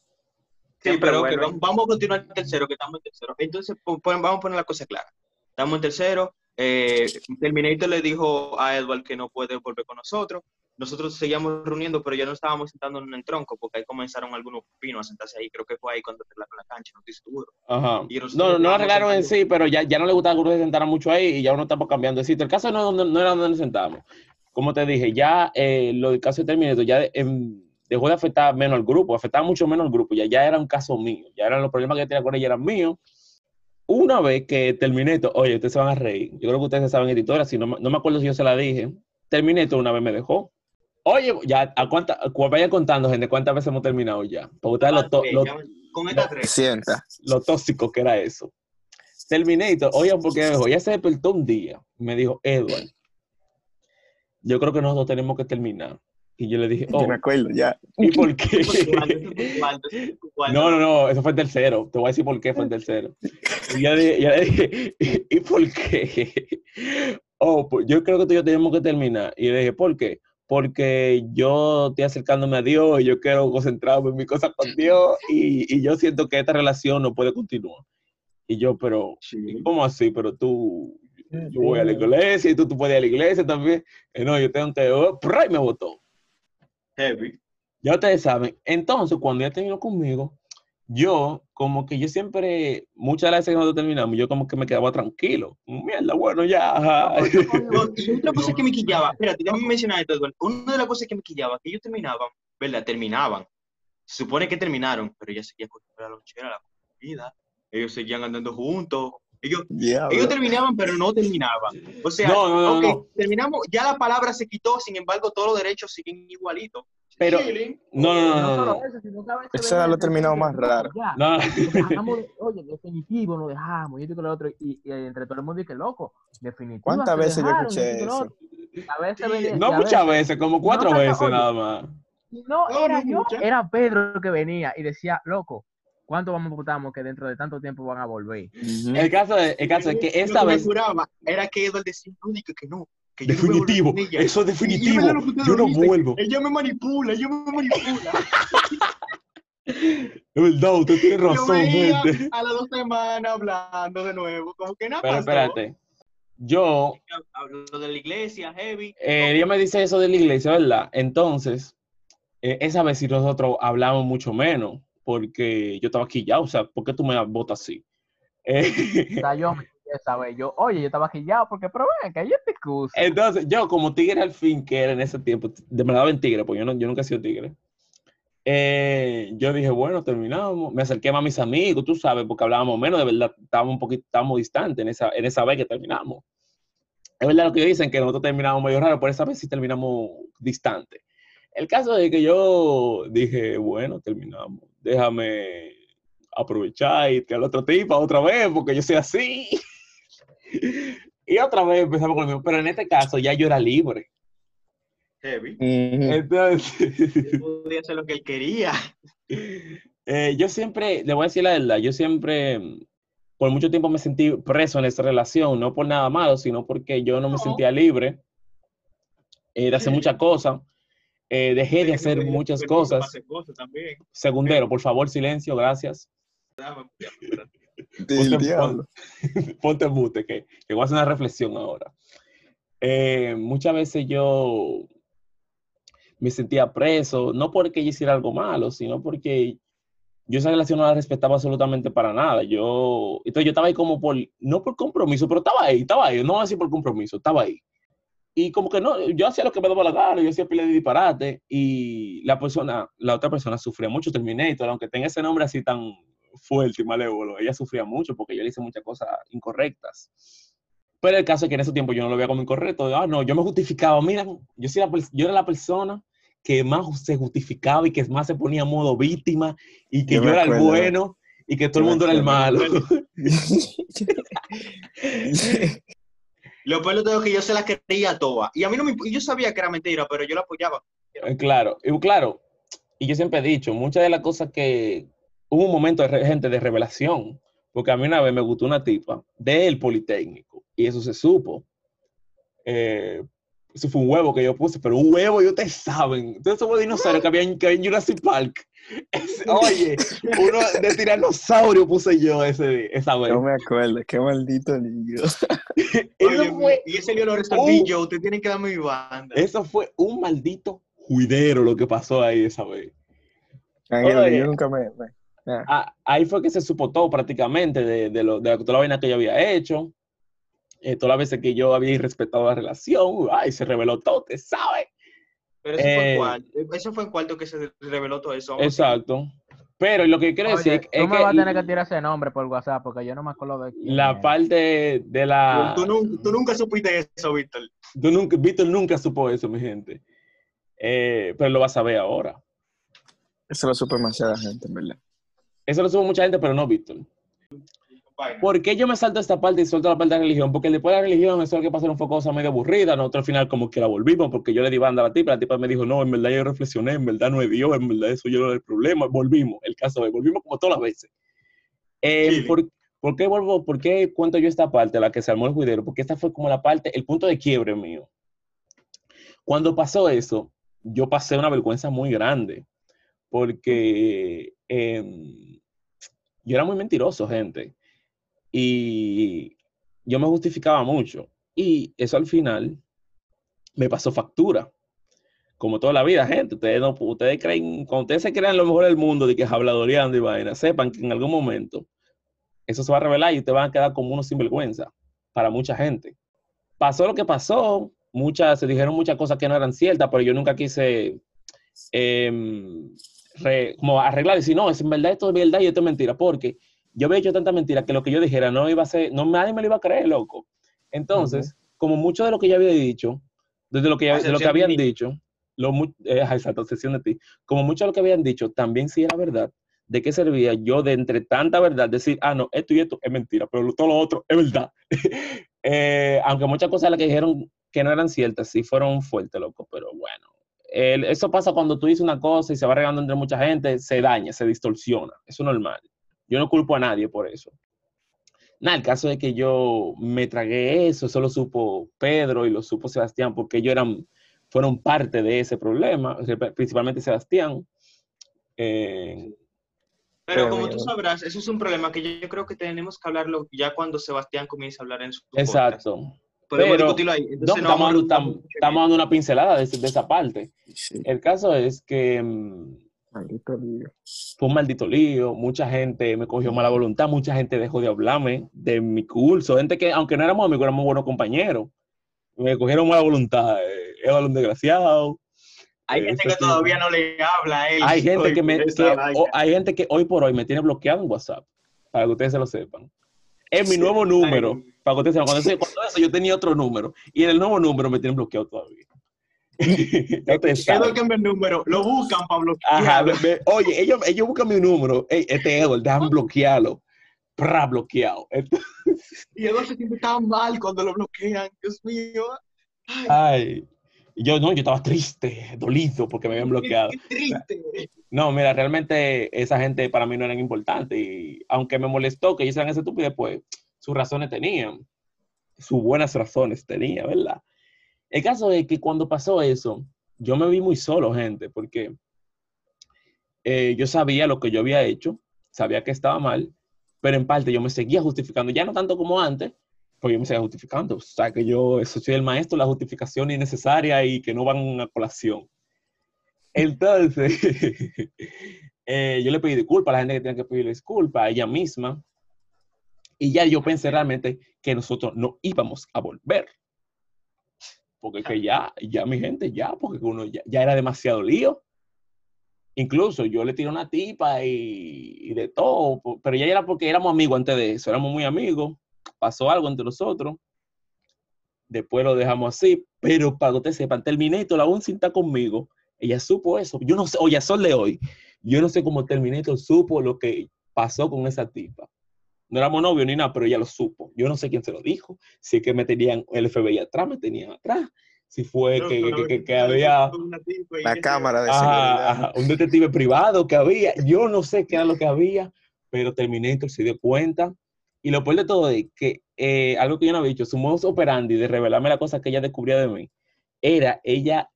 [0.81, 1.59] Sí, Siempre pero vuelven.
[1.61, 3.35] vamos- a continuar en tercero, que estamos en tercero.
[3.39, 5.09] Entonces, vamos a poner la cosa clara.
[5.51, 6.35] Estamos en tercero.
[6.61, 7.07] eh,
[7.41, 10.43] Terminator le dijo a Edward que no puede volver con nosotros.
[10.77, 14.63] Nosotros seguíamos reuniendo, pero ya no estábamos sentándonos en el tronco, porque ahí comenzaron algunos
[14.81, 15.51] pinos a sentarse ahí.
[15.51, 17.53] Creo que fue ahí cuando arreglaron la cancha, no estoy seguro.
[17.69, 18.07] Ajá.
[18.09, 20.59] Y No, no arreglaron en sí, pero ya, ya no le gustaba que uno se
[20.59, 22.45] sentara mucho ahí y ya uno estamos cambiando de sitio.
[22.45, 24.01] El caso no, no, no era donde nos sentábamos.
[24.53, 28.55] Como te dije, ya eh, lo del caso de Terminator ya em, dejó de afectar
[28.55, 31.47] menos al grupo, afectaba mucho menos al grupo, ya, ya era un caso mío, ya
[31.47, 32.97] eran los problemas que tenía con ella eran míos.
[33.87, 37.09] Una vez que Terminator, oye, ustedes se van a reír, yo creo que ustedes saben
[37.09, 38.93] esta historia, si no, me- no me acuerdo si yo se la dije,
[39.31, 40.53] Terminator una vez me dejó.
[41.05, 44.51] Oye, ya, ¿a cuánta, cu- vayan contando, gente, cuántas veces hemos terminado ya?
[44.61, 45.57] Porque ustedes lo, to- Ok, lo- ya-
[45.93, 46.07] con.
[46.43, 47.03] Sienta.
[47.25, 48.53] lo tóxico que era eso.
[49.27, 52.89] Terminator, oigan, porque me dejó, ella se despertó un día, me dijo, Edward,
[54.43, 55.99] yo creo que nosotros tenemos que terminar.
[56.41, 57.79] Y yo le dije, oh, Yo me acuerdo ya.
[57.99, 58.63] ¿y por qué?
[60.53, 61.91] No, no, no, eso fue el tercero.
[61.93, 63.15] Te voy a decir por qué fue el tercero.
[63.77, 66.45] Y yo, le- yo le dije, ¿y, y por qué?
[67.41, 69.33] Oh, pues yo creo que tú y yo tenemos que terminar.
[69.37, 70.21] Y le dije, ¿por qué?
[70.49, 75.17] Porque yo estoy acercándome a Dios y yo quiero concentrarme en mi cosa con Dios
[75.29, 77.79] y, y yo siento que esta relación no puede continuar.
[78.49, 79.61] Y yo, pero, Sí.
[79.63, 80.11] ¿cómo así?
[80.11, 80.99] Pero tú,
[81.31, 83.85] yo voy a la iglesia y tú, tú puedes ir a la iglesia también.
[84.15, 86.01] Eh, no, yo tengo que, oh, y me votó.
[86.99, 87.41] Heavy.
[87.81, 88.59] Ya ustedes saben.
[88.65, 90.37] Entonces, cuando ella terminó conmigo,
[90.89, 94.57] yo, como que yo siempre, muchas de las veces que nosotros terminamos, yo como que
[94.57, 95.57] me quedaba tranquilo.
[95.67, 96.75] Mierda, bueno, ya.
[98.19, 100.19] otra cosa que me quillaba, espérate, déjame mencionar esto.
[100.41, 102.85] Una de las cosas que me quillaba, que ellos terminaban, ¿verdad?
[102.85, 103.47] Terminaban.
[104.05, 106.61] Se supone que terminaron, pero ella seguía con la lonchera, la
[106.99, 107.35] comida.
[107.71, 109.13] Ellos seguían andando juntos.
[109.41, 110.17] Ellos, Diablo.
[110.17, 111.75] ellos terminaban, pero no terminaban.
[112.05, 113.07] O sea, No, no, no, ok, no.
[113.15, 116.85] terminamos, ya la palabra se quitó, sin embargo, todos los derechos siguen igualitos.
[117.17, 117.81] Pero- Chilling.
[117.93, 120.39] No, no, no, No no, eso, sino que a veces Eso era lo terminado con-
[120.41, 120.91] más raro.
[120.95, 121.39] Ya, No,
[121.73, 125.45] dejamos, oye, definitivo, nos dejamos, y esto y lo otro, y, y entre todo el
[125.45, 126.83] mundo dice, loco, definitivo.
[126.85, 128.35] ¿Cuántas veces yo dejaron, escuché y esto y lo eso?
[128.97, 129.59] A veces Sí.
[129.59, 131.31] no y muchas veces, como cuatro veces oye.
[131.33, 131.85] nada más.
[132.31, 135.65] Y no, era yo, era Pedro que venía y decía, loco,
[136.09, 138.49] ¿cuánto vamos a votamos que dentro de tanto tiempo van a volver?
[138.55, 138.97] Ujú.
[138.97, 142.15] El caso es, el caso es que esta me vez, curaba era que Edward decía,
[142.33, 142.89] diga que no.
[143.15, 144.21] Que yo definitivo, con ella".
[144.21, 145.03] eso es definitivo,
[145.47, 146.15] yo no vuelvo.
[146.17, 148.13] Ella me manipula, ella me manipula.
[149.67, 152.29] Es verdad, usted tiene Yo razón, gente.
[152.33, 155.21] a las dos semanas hablando de nuevo, como que nada Pero pasó.
[155.31, 155.75] espérate,
[156.39, 156.95] yo
[157.35, 158.95] Hablo de la iglesia, heavy.
[159.01, 160.89] Eh, ella me dice eso de la iglesia, ¿verdad?
[160.93, 161.77] Entonces,
[162.41, 166.65] eh, esa vez sí nosotros hablamos mucho menos, porque yo estaba aquí ya, o sea,
[166.65, 167.83] ¿por qué tú me votas así?
[168.45, 168.71] Eh,
[169.17, 172.21] O sea, yo me quedé saber, yo, oye, yo estaba quillado porque, pero ven, que
[172.21, 172.93] hay esta excusa.
[173.03, 176.45] entonces, yo como tigre al fin que era en ese tiempo, de daba en tigre,
[176.45, 177.55] porque yo, no, yo nunca he sido tigre.
[178.45, 180.75] eh, yo dije, bueno, terminamos.
[180.75, 183.79] Me acerqué más a mis amigos, tú sabes, porque hablábamos menos, de verdad, estábamos un
[183.79, 186.23] poquito, estábamos distantes en esa, en esa vez que terminamos.
[187.19, 190.11] Es verdad lo que dicen, que nosotros terminamos medio raro, pero esa vez sí terminamos
[190.39, 191.01] distante.
[191.53, 194.68] El caso es que yo dije, bueno, terminamos.
[194.81, 195.73] Déjame
[196.37, 199.49] aprovechar y al otro tipo otra vez, porque yo soy así.
[201.27, 202.43] y otra vez empezamos con lo mismo.
[202.43, 204.11] Pero en este caso ya yo era libre.
[205.21, 205.57] Heavy.
[205.61, 208.73] Entonces, Él podía hacer lo que él quería.
[210.07, 212.61] eh, yo siempre, le voy a decir la verdad, yo siempre,
[213.37, 217.03] por mucho tiempo me sentí preso en esta relación, no por nada malo, sino porque
[217.03, 217.39] yo no me No.
[217.39, 218.21] sentía libre
[219.55, 220.61] eh, de hacer muchas cosas.
[221.31, 223.11] Eh, dejé de hacer muchas cosas.
[224.13, 226.09] Segundero, por favor, silencio, gracias.
[229.61, 231.93] Ponte- mute, que, que voy a hacer una reflexión ahora.
[232.81, 234.89] Eh, muchas veces yo
[236.19, 239.59] me sentía preso, no porque yo hiciera algo malo, sino porque
[240.27, 242.43] yo esa relación no la respetaba absolutamente para nada.
[242.43, 246.23] Yo, entonces yo estaba ahí como por, no por compromiso, pero estaba ahí, estaba ahí,
[246.23, 247.61] no voy a decir por compromiso, estaba ahí.
[248.35, 250.63] Y como que no, yo hacía lo que me daba la gana, yo hacía pila
[250.63, 255.45] de disparate, y la persona, la otra persona sufría mucho, Terminator, aunque tenga ese nombre
[255.45, 255.93] así tan
[256.43, 260.11] fuerte y malévolo, ella sufría mucho porque yo le hice muchas cosas incorrectas.
[261.01, 262.97] Pero el caso es que en ese tiempo yo no lo veía como incorrecto.
[262.97, 264.03] Ah, no, yo me justificaba.
[264.03, 266.03] Mira, yo, la yo era la persona
[266.43, 269.55] que más se justificaba y que más se ponía modo víctima
[269.91, 272.15] y que Yo yo, era el bueno y que todo el Yo me mundo era
[272.15, 272.61] el malo.
[276.69, 278.51] Lo peor de que yo se las creía todas.
[278.53, 280.85] Y a mí no me yo sabía que era mentira, pero yo la apoyaba.
[281.15, 282.43] Eh, Claro, y claro,
[282.99, 285.07] y yo siempre he dicho, muchas de las cosas que
[285.49, 287.41] hubo un momento de gente de revelación,
[287.73, 291.65] porque a mí una vez me gustó una tipa del Politécnico y eso se supo.
[292.67, 293.23] Eh,
[293.73, 296.37] eso fue un huevo que yo puse, pero un huevo, y ustedes saben.
[296.37, 298.68] Ustedes somos dinosaurios que había en Jurassic Park.
[299.13, 299.97] Ese- oye,
[300.41, 303.31] uno de tiranosaurio puse yo ese, esa vez.
[303.33, 305.23] No me acuerdo, qué maldito niño.
[306.19, 309.35] Eso fue, y ese lío lo resolví yo, usted tiene que darme mi banda.
[309.37, 312.93] eso fue un maldito juidero lo que pasó ahí esa vez.
[313.91, 314.39] Ángel, Oye.
[314.39, 314.81] yo nunca me...
[314.91, 315.07] me-
[315.47, 318.79] ah, Ah, ahí fue que se supo todo prácticamente de, de, lo, de toda la
[318.81, 319.93] vaina que yo había hecho.
[320.81, 324.37] eh, todas las veces que yo había irrespetado la relación, ay, se reveló todo, te
[324.39, 324.89] sabe.
[325.69, 326.47] Pero eso fue eh, en cuarto.
[326.73, 328.59] Eso fue en cuarto que se reveló todo eso.
[328.59, 329.27] Exacto.
[329.77, 332.01] Pero lo que quiero decir es tú me que vas a tener que tirar ese
[332.01, 334.19] nombre por WhatsApp porque yo no me acuerdo de quién la es.
[334.19, 335.75] parte de la...
[335.77, 337.63] tú nunca supiste eso, Víctor.
[338.01, 340.03] Tú nunca, Víctor nunca supo eso, mi gente.
[340.79, 342.41] Eh, pero lo vas a ver ahora.
[343.47, 344.99] Eso lo supo demasiada gente, en verdad.
[345.67, 346.97] Eso lo supo mucha gente, pero no Víctor.
[348.41, 350.51] ¿Por qué yo me salto esta parte y suelto la parte de la religión?
[350.51, 352.97] Porque después de la religión, eso es que pasaron fue cosa medio aburrida.
[352.97, 355.33] Nosotros al final como que la volvimos porque yo le di banda a la tipa.
[355.33, 357.87] La tipa me dijo, no, en verdad yo reflexioné, en verdad no es Dios, en
[357.87, 359.07] verdad eso yo no era el problema.
[359.07, 361.11] Volvimos, el caso es, volvimos como todas las veces.
[362.03, 362.45] Eh.
[362.49, 365.53] ¿por, por qué vuelvo, por qué cuento yo esta parte, la que se armó el
[365.53, 365.85] juidero?
[365.85, 368.09] Porque esta fue como la parte, el punto de quiebre mío.
[369.45, 370.51] Cuando pasó eso,
[370.83, 372.67] yo pasé una vergüenza muy grande.
[373.31, 375.61] Porque em,
[376.43, 377.75] yo era muy mentiroso, gente.
[378.53, 379.57] Y
[380.05, 381.29] yo me justificaba mucho.
[381.55, 382.79] Y eso al final
[383.75, 384.71] me pasó factura.
[385.57, 386.55] Como toda la vida, gente.
[386.55, 389.51] Ustedes, no, ustedes creen, cuando ustedes se crean lo mejor del mundo de que es
[389.51, 391.85] habladoreando y vaina, sepan que en algún momento
[392.67, 394.93] eso se va a revelar y ustedes van a quedar como unos sinvergüenza
[395.33, 396.17] para mucha gente.
[396.77, 400.35] Pasó lo que pasó, muchas, se dijeron muchas cosas que no eran ciertas, pero yo
[400.35, 401.21] nunca quise
[401.93, 402.95] em,
[403.79, 406.17] como arreglar y decir, no, es en verdad esto es verdad y esto es mentira,
[406.17, 406.59] porque
[406.99, 409.25] yo había hecho tanta mentira que lo que yo dijera no iba a ser, no
[409.25, 410.47] nadie me lo iba a creer, loco.
[410.91, 413.23] Entonces, como mucho de lo que yo había dicho,
[413.71, 415.13] desde lo que, ya- de lo que habían dicho,
[415.57, 415.73] lo,
[416.05, 419.17] eh, exacto, obsesión de ti, como mucho de lo que habían dicho, también sí era
[419.17, 419.51] verdad,
[419.87, 423.11] ¿de qué servía yo de entre tanta verdad decir, ah, no, esto y esto es
[423.13, 424.73] mentira, pero todo lo otro es verdad?
[425.65, 429.41] Eh, aunque muchas cosas de las que dijeron que no eran ciertas, sí fueron fuertes,
[429.41, 430.27] loco, pero bueno.
[430.71, 434.01] Eso pasa cuando tú dices una cosa y se va regando entre mucha gente, se
[434.01, 435.13] daña, se distorsiona.
[435.27, 435.81] Eso es normal.
[436.29, 437.51] Yo no culpo a nadie por eso.
[438.61, 442.63] Nada, el caso es que yo me tragué eso, eso lo supo Pedro y lo
[442.63, 444.07] supo Sebastián, porque ellos eran,
[444.51, 446.19] fueron parte de ese problema,
[446.55, 447.67] principalmente Sebastián.
[448.57, 449.33] Eh,
[450.25, 452.99] Pero Pero como tú sabrás, eso es un problema que yo, yo creo que tenemos
[452.99, 455.49] que hablarlo ya cuando Sebastián comience a hablar en su podcast.
[455.49, 456.19] exacto.
[456.49, 457.27] Podemos Pero- discutirlo ahí.
[457.27, 460.51] No, Entonces, no estamos, dando, estamos una pincelada de, esa parte.
[460.75, 462.88] Sí, El caso es que mm,
[463.19, 463.89] maldito lío.
[464.39, 468.49] fue un maldito lío, mucha gente me cogió mala voluntad, mucha gente dejó de hablarme
[468.53, 471.69] de mi curso, gente que aunque no éramos amigos, éramos buenos compañeros,
[472.37, 475.19] me cogieron mala voluntad, eh, era un desgraciado.
[475.89, 477.83] Hay eh, gente que todavía no le habla a él.
[477.85, 481.03] Hay gente que me, que- o- hay gente que hoy por hoy me tiene bloqueado
[481.03, 481.45] en WhatsApp,
[481.91, 482.91] para que ustedes se lo sepan.
[483.51, 483.81] Es mi Sí.
[483.81, 484.73] nuevo número, Ay.
[484.85, 485.27] para que ustedes sepan.
[485.27, 488.17] Cuando, eso- cuando eso yo tenía otro número, y en el nuevo número me tienen
[488.17, 488.85] bloqueado todavía.
[489.59, 490.91] Ustedes saben.
[490.97, 493.15] Edward el número, lo buscan para Ajá, bloquearlo.
[493.23, 495.07] me- me- oye, ellos, ellos buscan mi número.
[495.11, 496.83] Ey, este Edward, déjame bloquearlo.
[497.35, 498.27] Pra, bloqueado.
[499.35, 501.49] Y Edward se siente tan mal cuando lo bloquean.
[501.63, 502.25] Dios mío.
[503.09, 503.69] Ay,
[504.17, 506.91] Yo no, yo estaba triste, dolido porque me habían bloqueado.
[506.91, 507.91] Qué triste.
[508.11, 510.99] No, mira, realmente esa gente para mí no eran importantes.
[510.99, 513.41] Y aunque me molestó que ellos hicieran ese estúpido, pues
[513.79, 514.85] sus razones tenían.
[515.59, 517.41] Sus buenas razones tenía, ¿verdad?
[518.11, 519.85] El caso es que cuando pasó eso,
[520.19, 521.95] yo me vi muy solo, gente, porque
[523.45, 526.53] eh, yo sabía lo que yo había hecho, sabía que estaba mal,
[527.01, 529.53] pero en parte yo me seguía justificando, ya no tanto como antes,
[530.01, 530.97] pues yo me seguía justificando.
[530.97, 534.87] O sea, que yo soy el maestro, la justificación innecesaria y que no van a
[534.89, 535.49] colación.
[536.53, 537.39] Entonces,
[538.87, 541.47] eh, yo le pedí disculpas a la gente que tenía que pedirle disculpas, a ella
[541.47, 542.03] misma.
[543.19, 546.47] Y ya yo pensé realmente que nosotros no íbamos a volver.
[548.01, 551.63] Porque que ya, ya mi gente, ya, porque uno ya, ya era demasiado lío.
[552.75, 557.11] Incluso yo le tiré una tipa y, y de todo, pero ya era porque éramos
[557.11, 558.77] amigos antes de eso, éramos muy amigos,
[559.19, 560.37] pasó algo entre nosotros,
[561.69, 565.69] después lo dejamos así, pero para que ustedes sepan, Terminator aún sin estar conmigo,
[565.99, 568.01] ella supo eso, yo no sé, oye, sol de hoy,
[568.43, 571.89] yo no sé cómo Terminator supo lo que pasó con esa tipa.
[572.51, 574.13] No éramos novios ni nada, pero ella lo supo.
[574.17, 577.07] Yo no sé quién se lo dijo, si es que me tenían el FBI atrás,
[577.09, 577.89] me tenían atrás,
[578.27, 580.11] si fue que, que- que- que había...
[580.83, 582.09] La cámara de Ajá, seguridad.
[582.11, 583.95] ajá, un detective privado que había.
[584.05, 585.53] Yo no sé qué era lo que había,
[585.91, 587.55] pero Terminator se dio cuenta.
[588.03, 590.57] Y lo peor de todo es que eh, algo que yo no había dicho, su
[590.59, 593.11] modus operandi de revelarme la cosa que ella descubría de mí,
[593.61, 594.51] era ella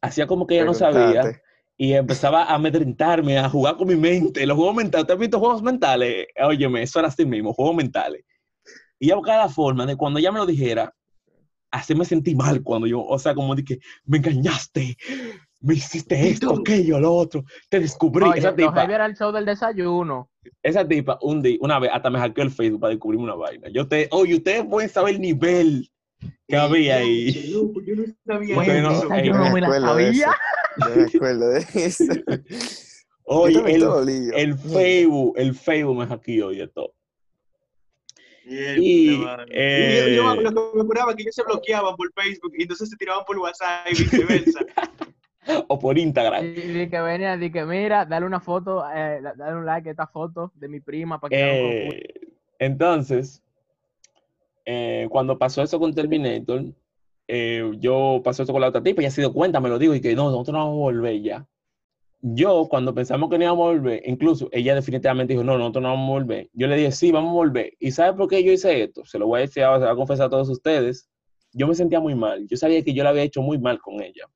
[0.00, 1.41] hacía como que ella no sabía.
[1.76, 4.46] Y empezaba a amedrentarme, a jugar con mi mente.
[4.46, 6.26] Los juegos mentales, ¿te has visto juegos mentales?
[6.42, 8.24] Óyeme, eso era así mismo, juegos mentales.
[8.98, 10.94] Y ella buscaba la forma de cuando ella me lo dijera,
[11.72, 14.96] hacerme sentir mal cuando yo, o sea, como de que me engañaste,
[15.60, 18.26] me hiciste esto, aquello, lo otro, te descubrí.
[18.28, 20.30] Oye, esa tipa, heavy era el show del desayuno.
[20.62, 23.68] esa tipa, un día, una vez, hasta me hackeó el Facebook para descubrirme una vaina.
[23.72, 25.90] Yo te, oye, ustedes pueden saber el nivel
[26.46, 27.50] que había ahí.
[27.50, 29.12] Yo no sabía Bueno, eso.
[29.14, 30.20] ey, yo no me me la acuerdo de eso.
[30.20, 30.36] sabía.
[30.76, 32.04] Yo me acuerdo de eso.
[33.24, 36.92] Oye, Yo el, el Facebook, el Facebook me hackeó y de todo.
[38.44, 42.12] Mierda, Y, eh, Y yo, yo lo que me curaba que ellos se bloqueaban por
[42.12, 44.60] Facebook y entonces se tiraban por WhatsApp y viceversa.
[45.66, 46.44] O por Instagram.
[46.44, 49.88] Y, y que venía, di que mira, dale una foto, eh, da- dale un like
[49.88, 51.88] a esta foto de mi prima para que.
[51.88, 52.14] Eh,
[52.60, 53.42] entonces,
[54.64, 56.62] eh, cuando pasó eso con Terminator,
[57.34, 59.94] eh, yo pasó eso con la otra tipa y ha sido cuenta, me lo digo,
[59.94, 61.46] y que no, nosotros no vamos a volver ya.
[62.20, 65.88] Yo, cuando pensamos que no íbamos a volver, incluso ella definitivamente dijo, no, nosotros no
[65.88, 66.50] vamos a volver.
[66.52, 67.72] Yo le dije, sí, vamos a volver.
[67.80, 69.06] ¿Y sabe por qué yo hice esto?
[69.06, 71.08] Se lo voy a decir, se a confesar a todos ustedes.
[71.54, 72.46] Yo me sentía muy mal.
[72.48, 74.26] Yo sabía que yo la había hecho muy mal con ella.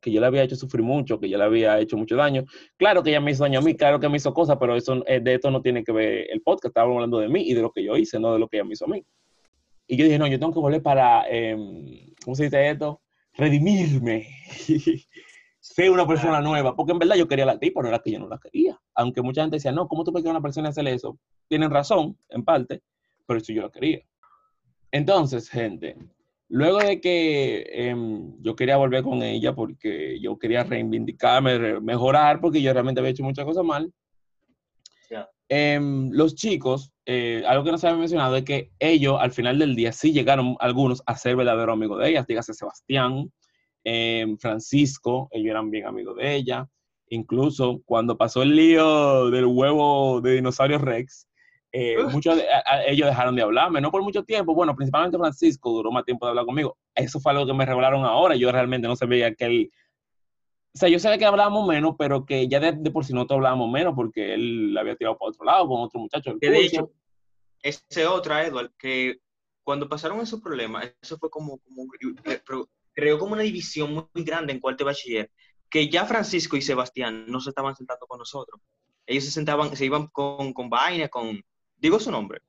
[0.00, 2.44] Que yo la había hecho sufrir mucho, que yo le había hecho mucho daño.
[2.78, 5.04] Claro que ella me hizo daño a mí, claro que me hizo cosas, pero eso,
[5.06, 6.70] eh, de esto no tiene que ver el podcast.
[6.70, 8.64] Estábamos hablando de mí y de lo que yo hice, no de lo que ella
[8.64, 9.04] me hizo a mí.
[9.86, 13.00] Y yo dije, no, yo tengo que volver para, em, ¿cómo se dice esto?
[13.34, 14.26] Redimirme.
[15.60, 16.74] Ser una persona nueva.
[16.74, 18.78] Porque en verdad yo quería la tipa, no era que yo no la quería.
[18.94, 21.18] Aunque mucha gente decía, no, ¿cómo tú puedes querer a una persona y hacerle eso?
[21.48, 22.82] Tienen razón, en parte,
[23.26, 24.00] pero eso yo la quería.
[24.90, 25.96] Entonces, gente,
[26.48, 32.40] luego de que em, yo quería volver con ella porque yo quería reivindicarme, re- mejorar,
[32.40, 33.92] porque yo realmente había hecho muchas cosas mal,
[35.54, 39.58] Em, los chicos, eh, algo que no se había mencionado es que ellos al final
[39.58, 43.30] del día sí llegaron algunos a ser verdaderos amigos de ella, dígase Sebastián,
[43.84, 46.66] em, Francisco, ellos eran bien amigos de ella.
[47.08, 51.28] Incluso cuando pasó el lío del huevo de dinosaurio Rex,
[51.70, 55.18] eh, muchos de a- a- ellos dejaron de hablarme, no por mucho tiempo, bueno, principalmente
[55.18, 56.78] Francisco duró más tiempo de hablar conmigo.
[56.94, 59.70] Eso fue algo que me revelaron ahora, yo realmente no sabía que él,
[60.74, 63.36] o sea, yo sabía que hablábamos menos, pero que ya de, de por sí nosotros
[63.36, 66.60] hablábamos menos porque él la había tirado para otro lado con otro muchacho Que de
[66.60, 66.90] hecho,
[67.62, 69.18] ese otra, Edward, que
[69.62, 71.86] cuando pasaron esos problemas, eso fue como, como
[72.94, 75.30] creó como una división muy grande en cuarto de bachiller,
[75.68, 78.60] que ya Francisco y Sebastián no se estaban sentando con nosotros.
[79.06, 81.42] Ellos se sentaban, se iban con, con vaina, con,
[81.82, 82.40] digo su nombre,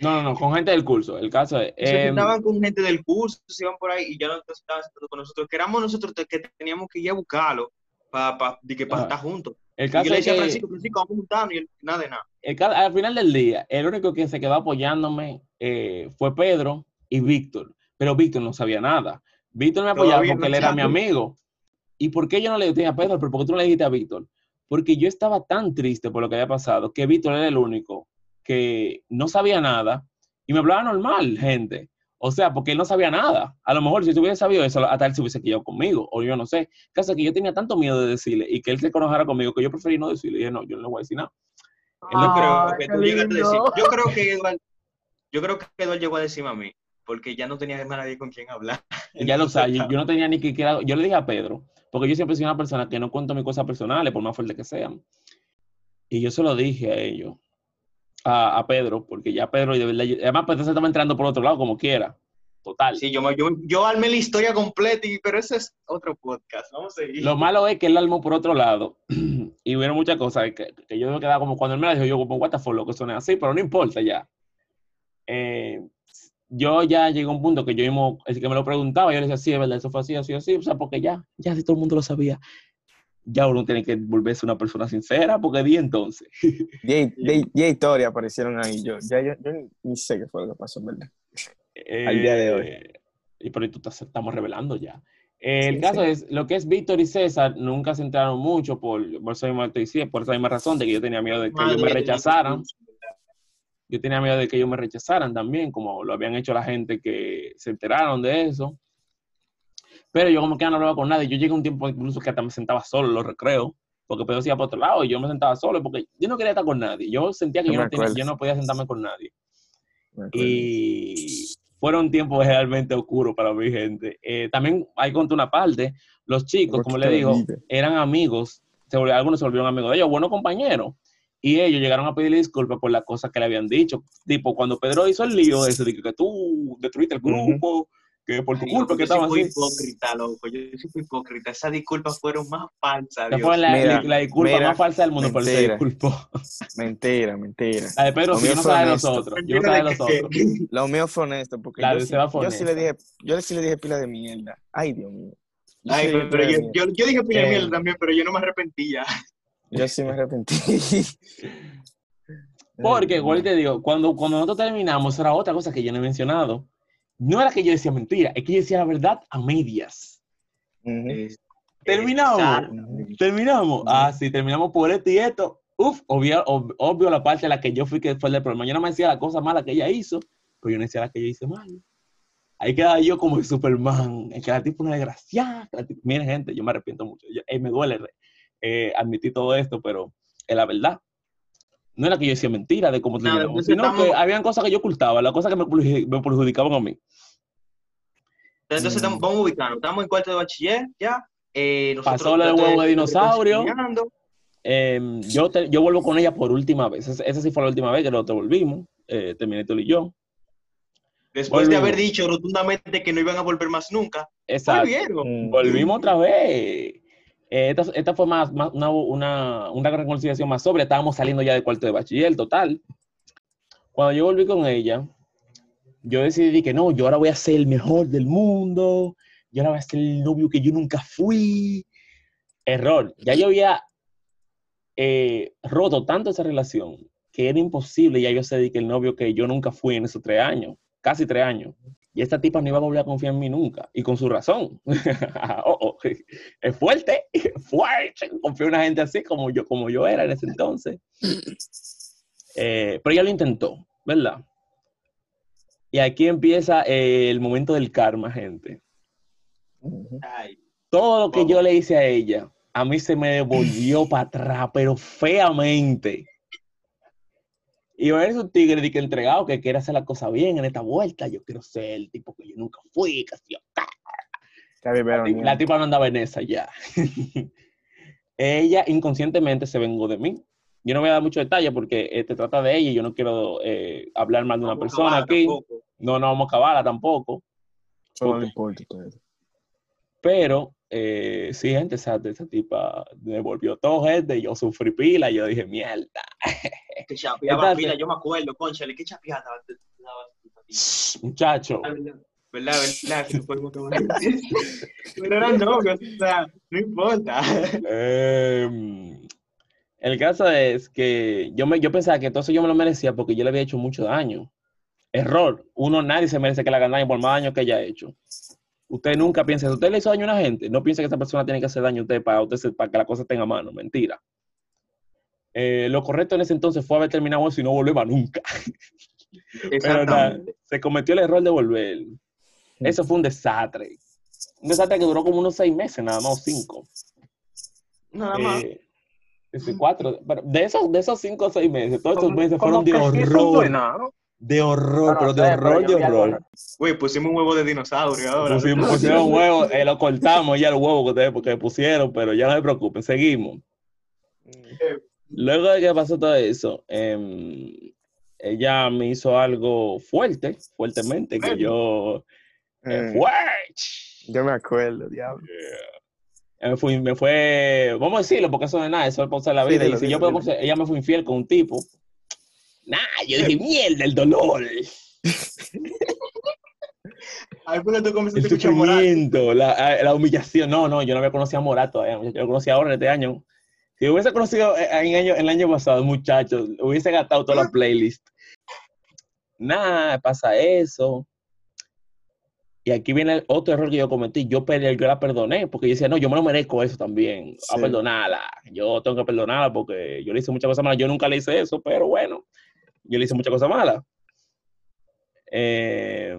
[0.00, 1.18] No, no, no, con gente del curso.
[1.18, 4.18] El caso es, se em, sentaban con gente del curso, se iban por ahí y
[4.18, 7.72] ya no estaban sentando con nosotros, que éramos nosotros que teníamos que ir a buscarlo
[8.10, 9.54] para pa, que para estar juntos.
[9.76, 12.10] el Y caso yo le decía a Francisco, Francisco, vamos juntando y él, nada de
[12.10, 12.26] nada.
[12.42, 17.20] el al final del día, el único que se quedó apoyándome eh, fue Pedro y
[17.20, 19.22] Víctor, pero Víctor no sabía nada.
[19.50, 21.36] Víctor me apoyaba Todavía porque él era mi amigo.
[21.96, 23.18] ¿Y por qué yo no le dije a Pedro?
[23.18, 24.28] ¿Pero por qué tú no le dijiste a Víctor?
[24.68, 28.06] Porque yo estaba tan triste por lo que había pasado que Víctor era el único
[28.48, 30.06] que no sabía nada
[30.46, 31.90] y me hablaba normal, gente.
[32.16, 33.54] O sea, porque él no sabía nada.
[33.62, 36.22] A lo mejor si tú hubiera sabido eso, hasta él se hubiese quedado conmigo, o
[36.22, 36.70] yo no sé.
[36.92, 39.62] Caso que yo tenía tanto miedo de decirle y que él se conojara conmigo que
[39.62, 40.38] yo preferí no decirle.
[40.38, 41.30] Y dije, no, yo no le voy a decir nada.
[42.10, 43.72] Yo creo Ay, que tú llegaste a decir, lindo.
[43.76, 44.56] yo creo que Eduard,
[45.30, 46.72] yo creo que Eduard llegó a decirme a mí,
[47.04, 48.80] porque ya no tenía más nadie con quien hablar.
[49.14, 51.66] Ya lo sabes, yo, yo no tenía ni que quiera, yo le dije a Pedro,
[51.92, 54.54] porque yo siempre soy una persona que no cuento mis cosas personales, por más fuerte
[54.56, 55.02] que sean.
[56.08, 57.36] Y yo se lo dije a ellos,
[58.28, 61.26] a, a Pedro, porque ya Pedro, y de verdad, además Pedro se estaba entrando por
[61.26, 62.16] otro lado como quiera.
[62.62, 62.96] Total.
[62.96, 66.72] Sí, yo, yo, yo armé la historia completa, y, pero ese es otro podcast.
[66.72, 67.24] Vamos a seguir.
[67.24, 68.98] Lo malo es que él armó por otro lado
[69.64, 72.04] y hubieron muchas cosas que, que yo me quedaba como cuando él me la dijo,
[72.04, 74.28] yo como, what the fuck, lo que suena así, pero no importa ya.
[75.26, 75.80] Eh,
[76.48, 79.20] yo ya llegué a un punto que yo mismo, el que me lo preguntaba, yo
[79.20, 81.54] le decía, sí, es verdad, eso fue así, así, así, o sea, porque ya, ya
[81.54, 82.40] si todo el mundo lo sabía,
[83.30, 86.28] ya uno tiene que volverse una persona sincera, porque di entonces.
[86.82, 88.82] Y hay- y hay- y hay historias aparecieron ahí.
[88.82, 89.52] Yo, ya, yo, yo
[89.82, 91.08] ni- sé qué fue lo que pasó, ¿verdad?
[92.06, 92.66] Al día de hoy.
[92.66, 92.92] Eh,
[93.40, 95.00] Y por ahí tú estás- estamos revelando ya.
[95.38, 96.10] Eh, el Sí, caso sí.
[96.10, 99.70] es, lo que es Víctor y César nunca se entraron mucho por, por, esa misma,
[99.72, 101.82] te decía, por esa misma razón de que yo tenía miedo de que ellos me
[101.82, 102.62] Madre, rechazaran.
[103.88, 107.00] Yo tenía miedo de que ellos me rechazaran también, como lo habían hecho la gente
[107.00, 108.76] que se enteraron de eso.
[110.12, 111.28] Pero yo como que no hablaba con nadie.
[111.28, 113.70] Yo llegué un tiempo incluso que hasta me sentaba solo en los recreos,
[114.06, 116.36] porque Pedro se iba para otro lado y yo me sentaba solo porque yo no
[116.36, 117.10] quería estar con nadie.
[117.10, 118.14] Yo sentía que Yo no, tenía- acuerdo.
[118.16, 119.32] yo no podía sentarme con nadie.
[120.32, 121.46] Y
[121.78, 124.18] fueron tiempos realmente oscuros para mi gente.
[124.22, 125.94] Eh, también hay contra una parte,
[126.26, 127.34] los chicos, como le digo,
[127.68, 130.94] eran amigos, se volvieron- algunos se volvieron amigos de ellos, buenos compañeros.
[131.40, 134.02] Y ellos llegaron a pedirle disculpas por las cosas que le habían dicho.
[134.26, 137.88] Tipo, cuando Pedro hizo el lío ese de que, que tú destruiste el grupo,
[138.36, 139.50] que por tu Ay, culpa loco, que fui así.
[139.50, 140.48] hipócrita, loco.
[140.48, 140.60] Yo
[140.92, 141.50] fui hipócrita.
[141.50, 143.40] Esas disculpas fueron más falsas, Esa Dios.
[143.48, 145.74] fue la, Mira, la disculpa mira, más falsa del mundo, pero se mentira.
[145.74, 146.28] disculpó.
[146.76, 147.86] Mentira, mentira.
[147.96, 149.38] La de Pedro sí, no sabe de nosotros.
[149.46, 150.30] Yo no sabe de Mentira nosotros.
[150.70, 152.92] Lo mío fue honesto, porque La yo, sí, Seba fue yo sí le honesta.
[152.92, 154.58] dije, yo sí le dije pila de mierda.
[154.72, 155.32] Ay, Dios mío.
[155.82, 156.72] Yo Ay, pero pila de yo, mierda.
[156.74, 157.50] yo, yo dije pila de Eh.
[157.50, 159.04] mierda también, pero yo no me arrepentía.
[159.70, 160.54] Yo sí me arrepentí.
[162.80, 166.02] Porque, igual te digo, cuando, cuando nosotros terminamos, era otra cosa que yo no he
[166.02, 166.66] mencionado.
[167.18, 170.22] No era que yo decía mentira, es que yo decía la verdad a medias.
[171.10, 171.38] Es-
[171.84, 172.36] Terminamos.
[173.18, 173.84] Terminamos.
[173.86, 175.60] Ah, sí, terminamos por esto y esto.
[175.76, 178.66] Uf, obvio, ob- obvio la parte en la que yo fui que fue el problema.
[178.66, 180.20] Yo no me decía la cosa mala que ella hizo,
[180.60, 181.82] pero yo no decía la que yo hice mal.
[182.58, 185.68] Ahí quedaba yo como el Superman, el que la tipo una desgraciada.
[186.02, 187.26] Miren, gente, yo me arrepiento mucho.
[187.32, 188.00] Yo- eh, me duele
[188.60, 190.12] eh, admitir todo esto, pero
[190.46, 191.00] es la verdad.
[191.98, 194.64] No era que yo decía mentira de cómo terminamos, entonces sino estamos- que habían cosas
[194.64, 196.96] que yo ocultaba, las cosas que me, perjudic- me perjudicaban a mí.
[198.68, 198.96] Entonces Mm.
[198.96, 199.74] estamos- vamos ubicando.
[199.76, 201.24] Estamos en cuarto de bachiller, ya.
[201.54, 203.64] Eh, nosotros Pasó del ya huevo de te- dinosaurio.
[204.62, 207.08] Eh, yo, te- yo vuelvo con ella por última vez.
[207.08, 208.86] Esa, esa sí fue la última vez que nos devolvimos.
[209.06, 210.12] Eh, terminé tú y yo.
[211.34, 211.82] Después de Volvimos.
[211.82, 214.28] haber dicho rotundamente que no iban a volver más nunca.
[214.46, 214.82] Exacto.
[214.82, 215.46] Volvieron.
[215.46, 215.50] Mm.
[215.50, 216.94] Volvimos otra vez.
[217.50, 220.82] Eh, esta, esta fue más, más una, una, una reconciliación más sobre.
[220.82, 222.80] Estábamos saliendo ya de cuarto de bachiller, total.
[223.92, 225.08] Cuando yo volví con ella,
[226.02, 229.16] yo decidí que no, yo ahora voy a ser el mejor del mundo.
[229.50, 231.84] Yo ahora voy a ser el novio que yo nunca fui.
[232.64, 233.14] Error.
[233.18, 233.82] Ya yo había
[234.94, 236.98] eh, roto tanto esa relación
[237.32, 240.40] que era imposible ya yo ser el novio que yo nunca fui en esos tres
[240.40, 241.74] años, casi tres años.
[242.18, 243.88] Y esta tipa no iba a volver a confiar en mí nunca.
[243.92, 244.80] Y con su razón.
[245.64, 245.98] Oh, oh,
[246.60, 247.26] Es fuerte,
[247.70, 248.28] fuerte.
[248.42, 250.98] Confío en una gente así como yo, como yo era en ese entonces.
[252.56, 254.44] Eh, pero ella lo intentó, ¿verdad?
[255.92, 258.80] Y aquí empieza el momento del karma, gente.
[260.22, 260.58] Ay,
[260.90, 261.50] Todo lo que ¿Cómo?
[261.50, 266.26] yo le hice a ella, a mí se me devolvió para atrás, pero feamente.
[268.00, 270.56] Y va a ser un tigre de que entregado que quiere hacer la cosa bien
[270.56, 271.26] en esta vuelta.
[271.26, 273.26] Yo quiero ser el tipo que yo nunca fui,
[274.92, 276.68] vivieron La, la tipa no andaba en esa ya.
[278.36, 280.44] ella inconscientemente se vengó de mí.
[280.84, 283.02] Yo no voy a dar mucho detalle porque eh, te trata de ella y yo
[283.02, 285.46] no quiero eh, hablar mal de una persona acabar aquí.
[285.46, 285.82] tampoco.
[285.98, 287.42] No, no vamos a acabarla tampoco.
[288.14, 289.20] Eso no importa a ustedes.
[290.20, 294.40] Pero eh, sí, gente, esa, esa tipa me volvió todo, gente.
[294.40, 295.30] Yo sufrí pila.
[295.30, 296.06] Yo dije, mierda.
[297.06, 299.44] Que chapeaba pila, yo me acuerdo, conchale, que chapeada.
[301.22, 301.80] Muchacho.
[301.80, 302.14] ¿Verdad?
[302.52, 303.26] ¿Verdad?
[305.16, 307.40] Pero eran novios, o sea, no importa.
[307.88, 309.20] Em,
[309.98, 313.36] el caso es que yo, me, yo pensaba que entonces yo me lo merecía porque
[313.36, 314.50] yo le había hecho mucho daño.
[315.12, 315.64] Error.
[315.74, 318.14] Uno, nadie se merece que le hagan daño por más daño que haya hecho.
[318.88, 321.18] Usted nunca piensa, si usted le hizo daño a una gente, no piensa que esa
[321.18, 323.70] persona tiene que hacer daño a usted para, usted, para que la cosa tenga mano.
[323.72, 324.20] Mentira.
[325.52, 328.40] Eh, lo correcto en ese entonces fue haber terminado eso y no volver nunca.
[329.82, 331.98] Pero nada, se cometió el error de volver.
[332.80, 333.98] Eso fue un desastre.
[334.62, 336.86] Un desastre que duró como unos seis meses, nada más, o cinco.
[338.12, 338.62] Nada más.
[338.64, 338.80] Eh,
[339.78, 342.84] cuatro, pero de esos, de esos cinco o seis meses, todos estos Como- meses fueron
[342.84, 343.54] de horror.
[343.54, 344.14] suena, ¿no?
[344.40, 346.40] De horror, Bueno, pero de horror, de horror.
[346.78, 348.54] Güey, pusimos un huevo de dinosaurio ahora.
[348.54, 352.32] Pusimos, pusieron un huevo, eh, lo cortamos ya el huevo que ustedes porque pusieron, pero
[352.34, 353.58] ya no se preocupen, seguimos.
[355.30, 357.72] Luego de que pasó todo eso, em,
[358.38, 362.24] ella me hizo algo fuerte, fuertemente, que yo...
[362.84, 363.18] eh, Mm.
[363.18, 363.82] fuerte.
[364.28, 365.46] Yo me acuerdo, diablo.
[366.60, 369.44] Eh, fui- me fue, vamos a decirlo, porque eso no es nada, eso es por
[369.54, 369.84] la Sí, vida.
[369.84, 371.82] dilo, y si yo puedo ella me fue infiel con un tipo.
[372.88, 374.64] Nah, yo dije, mierda, el dolor,
[377.66, 380.70] Ahí fue tú el comenzaste sufrimiento, la, ah, la humillación.
[380.70, 383.10] No, no, yo no había conocido a Morat todavía, yo lo conocí ahora en este
[383.10, 383.44] año.
[383.98, 388.26] Si hubiese conocido eh, en año, el año pasado, muchachos, hubiese gastado toda la playlist.
[389.58, 391.26] Nada, pasa eso.
[392.84, 394.46] Y aquí viene el otro error que yo cometí.
[394.48, 397.54] Yo, pe- yo la perdoné porque yo decía, no, yo me lo merezco eso también.
[397.70, 398.40] A perdonarla.
[398.72, 400.96] Yo tengo que perdonarla porque yo le hice muchas cosas malas.
[400.96, 402.46] Yo nunca le hice eso, pero bueno,
[403.08, 404.02] yo le hice muchas cosas malas.
[405.50, 406.38] Eh,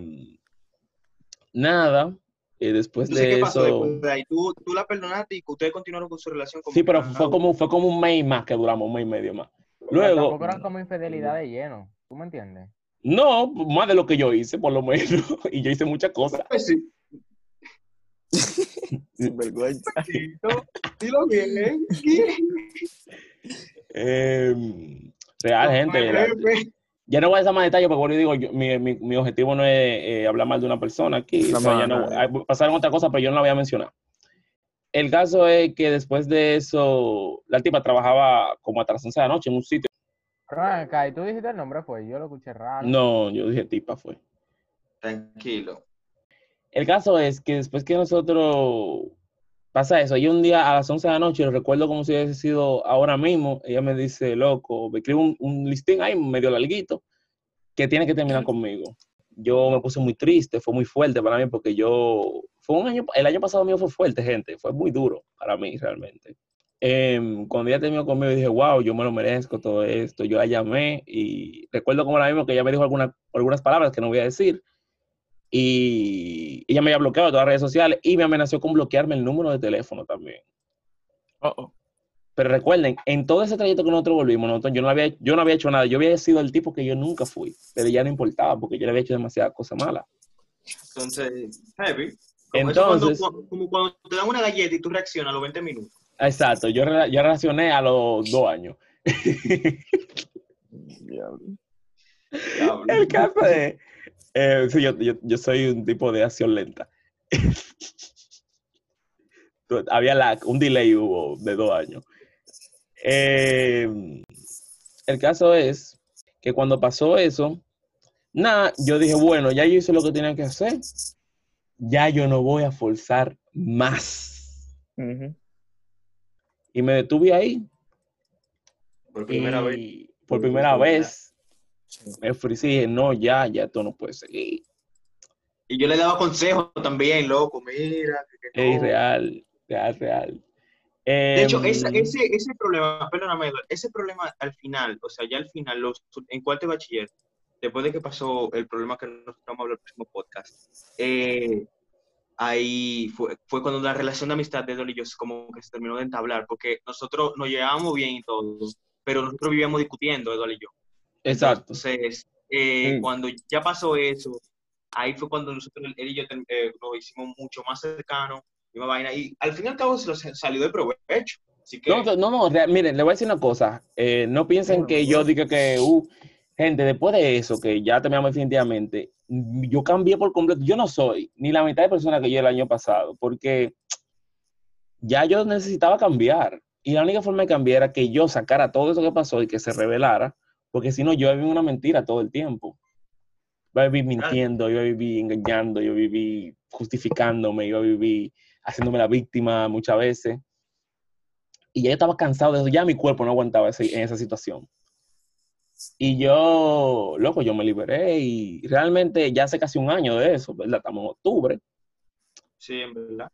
[1.52, 2.16] nada.
[2.62, 3.80] Y después Entonces, de ¿qué pasó eso.
[3.86, 4.24] después de ahí?
[4.26, 6.62] Tú, tú la perdonaste y que ustedes continuaron con su relación.
[6.62, 7.14] como Sí, pero nada.
[7.14, 9.50] fue como, fue como un mes más que duramos, un mes y medio más.
[9.80, 11.90] Pero Luego, Tampoco eran como infidelidad de lleno.
[12.08, 12.68] ¿Tú me entiendes?
[13.02, 15.10] no, más de lo que yo hice, por lo menos.
[15.52, 16.42] Y yo hice muchas cosas.
[16.50, 16.92] Pues sí.
[19.14, 19.90] Sin vergüenza.
[21.00, 21.86] Dilo, bien.
[23.94, 25.12] Em,
[25.44, 26.14] real, gente.
[26.14, 26.28] la-
[27.06, 29.16] ya no voy a dar más detalles porque bueno, yo digo, yo- mi, mi- mi
[29.16, 29.72] objetivo no es
[30.04, 31.42] eh, hablar mal de una persona aquí.
[31.52, 33.56] No, o sea, ya no, hay- pasaron otras cosas, pero yo no la voy a
[33.56, 33.92] mencionar.
[34.92, 39.28] El caso es que después de eso, la tipa trabajaba como hasta las 11 de
[39.28, 39.88] la noche en un sitio.
[40.48, 42.88] Acá, y tú dijiste el nombre, pues yo lo escuché raro.
[42.88, 44.18] No, yo dije tipa fue.
[45.00, 45.84] Tranquilo.
[46.72, 49.08] El caso es que después que nosotros
[49.72, 52.12] pasa eso, y un día a las 11 de la noche, lo recuerdo como si
[52.14, 56.50] hubiese sido ahora mismo, ella me dice, loco, me escribe un, un listín ahí medio
[56.50, 57.04] larguito,
[57.76, 58.96] que tiene que terminar conmigo.
[59.36, 63.06] Yo me puse muy triste, fue muy fuerte para mí porque yo, fue un año,
[63.16, 66.36] el año pasado mío fue fuerte, gente, fue muy duro para mí realmente.
[66.82, 70.24] Em, cuando ella terminó conmigo, dije, wow, yo me lo merezco todo esto.
[70.24, 73.92] Yo la llamé y recuerdo como ahora mismo que ella me dijo alguna- algunas palabras
[73.92, 74.64] que no voy a decir.
[75.52, 79.16] Y ella me había bloqueado de todas las redes sociales y me amenazó con bloquearme
[79.16, 80.42] el número de teléfono también.
[81.40, 81.74] Oh, oh.
[82.36, 85.42] Pero recuerden, en todo ese trayecto que nosotros volvimos, nosotros, yo, no había, yo no
[85.42, 85.86] había hecho nada.
[85.86, 88.86] Yo había sido el tipo que yo nunca fui, pero ya no importaba porque yo
[88.86, 90.06] le había hecho demasiadas cosas malas.
[90.96, 92.18] Entonces, heavy.
[92.50, 95.42] Como eso Entonces- cuando, como cuando te dan una galleta y tú reaccionas a los
[95.42, 95.92] 20 minutos.
[96.18, 98.78] Exacto, yo, yo relacioné a los dos años.
[100.70, 101.40] Diablo.
[102.56, 102.86] Diablo.
[102.88, 103.76] El caso es,
[104.34, 106.90] eh, sí, yo, yo, yo soy un tipo de acción lenta.
[109.90, 112.04] Había lag, un delay hubo de dos años.
[113.04, 113.88] Eh,
[115.06, 116.00] el caso es
[116.42, 117.62] que cuando pasó eso,
[118.34, 120.80] nada, yo dije, bueno, ya yo hice lo que tenía que hacer,
[121.78, 124.76] ya yo no voy a forzar más.
[126.74, 127.66] Y me detuve ahí.
[129.14, 130.10] Por primera y vez.
[130.28, 131.29] Por primera vez
[132.22, 134.62] me ofrecí y dije, no, ya, ya esto no puede seguir.
[135.68, 137.62] Y yo le daba consejos también, loco.
[137.62, 138.26] Mira.
[138.54, 140.44] que- Es real, real, real.
[141.06, 145.28] De hecho, Em, esa- ese, ese problema, perdóname, Eduardo, ese problema al final, o sea,
[145.30, 147.10] ya al final, los, en cuarto de bachiller,
[147.62, 150.72] después de que pasó el problema que nosotros vamos a hablar en el próximo podcast,
[151.00, 151.68] eh,
[152.38, 155.72] ahí fue, fue cuando la relación de amistad de Edward y yo como que se
[155.72, 158.58] terminó de entablar, porque nosotros nos llevábamos bien y todo,
[159.04, 160.70] pero nosotros vivíamos discutiendo, Eduardo y yo.
[161.24, 161.74] Exacto.
[161.74, 163.02] Entonces, eh, Mm.
[163.02, 164.32] cuando ya pasó eso,
[164.92, 168.42] ahí fue cuando nosotros, él y yo, eh, nos hicimos mucho más cercanos,
[168.74, 171.40] y una vaina, y al fin y al cabo se nos salió de provecho.
[171.62, 173.84] Así que, No, no, no, real- miren, le voy a decir una cosa.
[173.96, 176.08] eh, no piensen que yo diga que, uh,
[176.58, 180.62] gente, después de eso, que ya terminamos definitivamente, yo cambié por completo.
[180.64, 183.74] Yo no soy ni la mitad de persona que yo el año pasado, porque
[185.02, 186.62] ya yo necesitaba cambiar.
[186.82, 189.48] Y la única forma de cambiar era que yo sacara todo eso que pasó y
[189.48, 190.36] que se revelara,
[190.72, 192.78] porque si no, yo viví una mentira todo el tiempo.
[193.74, 198.32] Iba a vivir mintiendo, iba a vivir engañando, yo viví justificándome, a vivir
[198.64, 200.40] haciéndome la víctima muchas veces.
[201.74, 204.18] Y ya yo estaba cansado de eso, ya mi cuerpo no aguantaba ese- en esa
[204.18, 204.68] situación.
[205.98, 210.54] Y yo, loco, yo me liberé y realmente ya hace casi un año de eso,
[210.54, 210.78] ¿verdad?
[210.78, 211.60] Estamos en octubre.
[212.58, 213.32] sí, en verdad.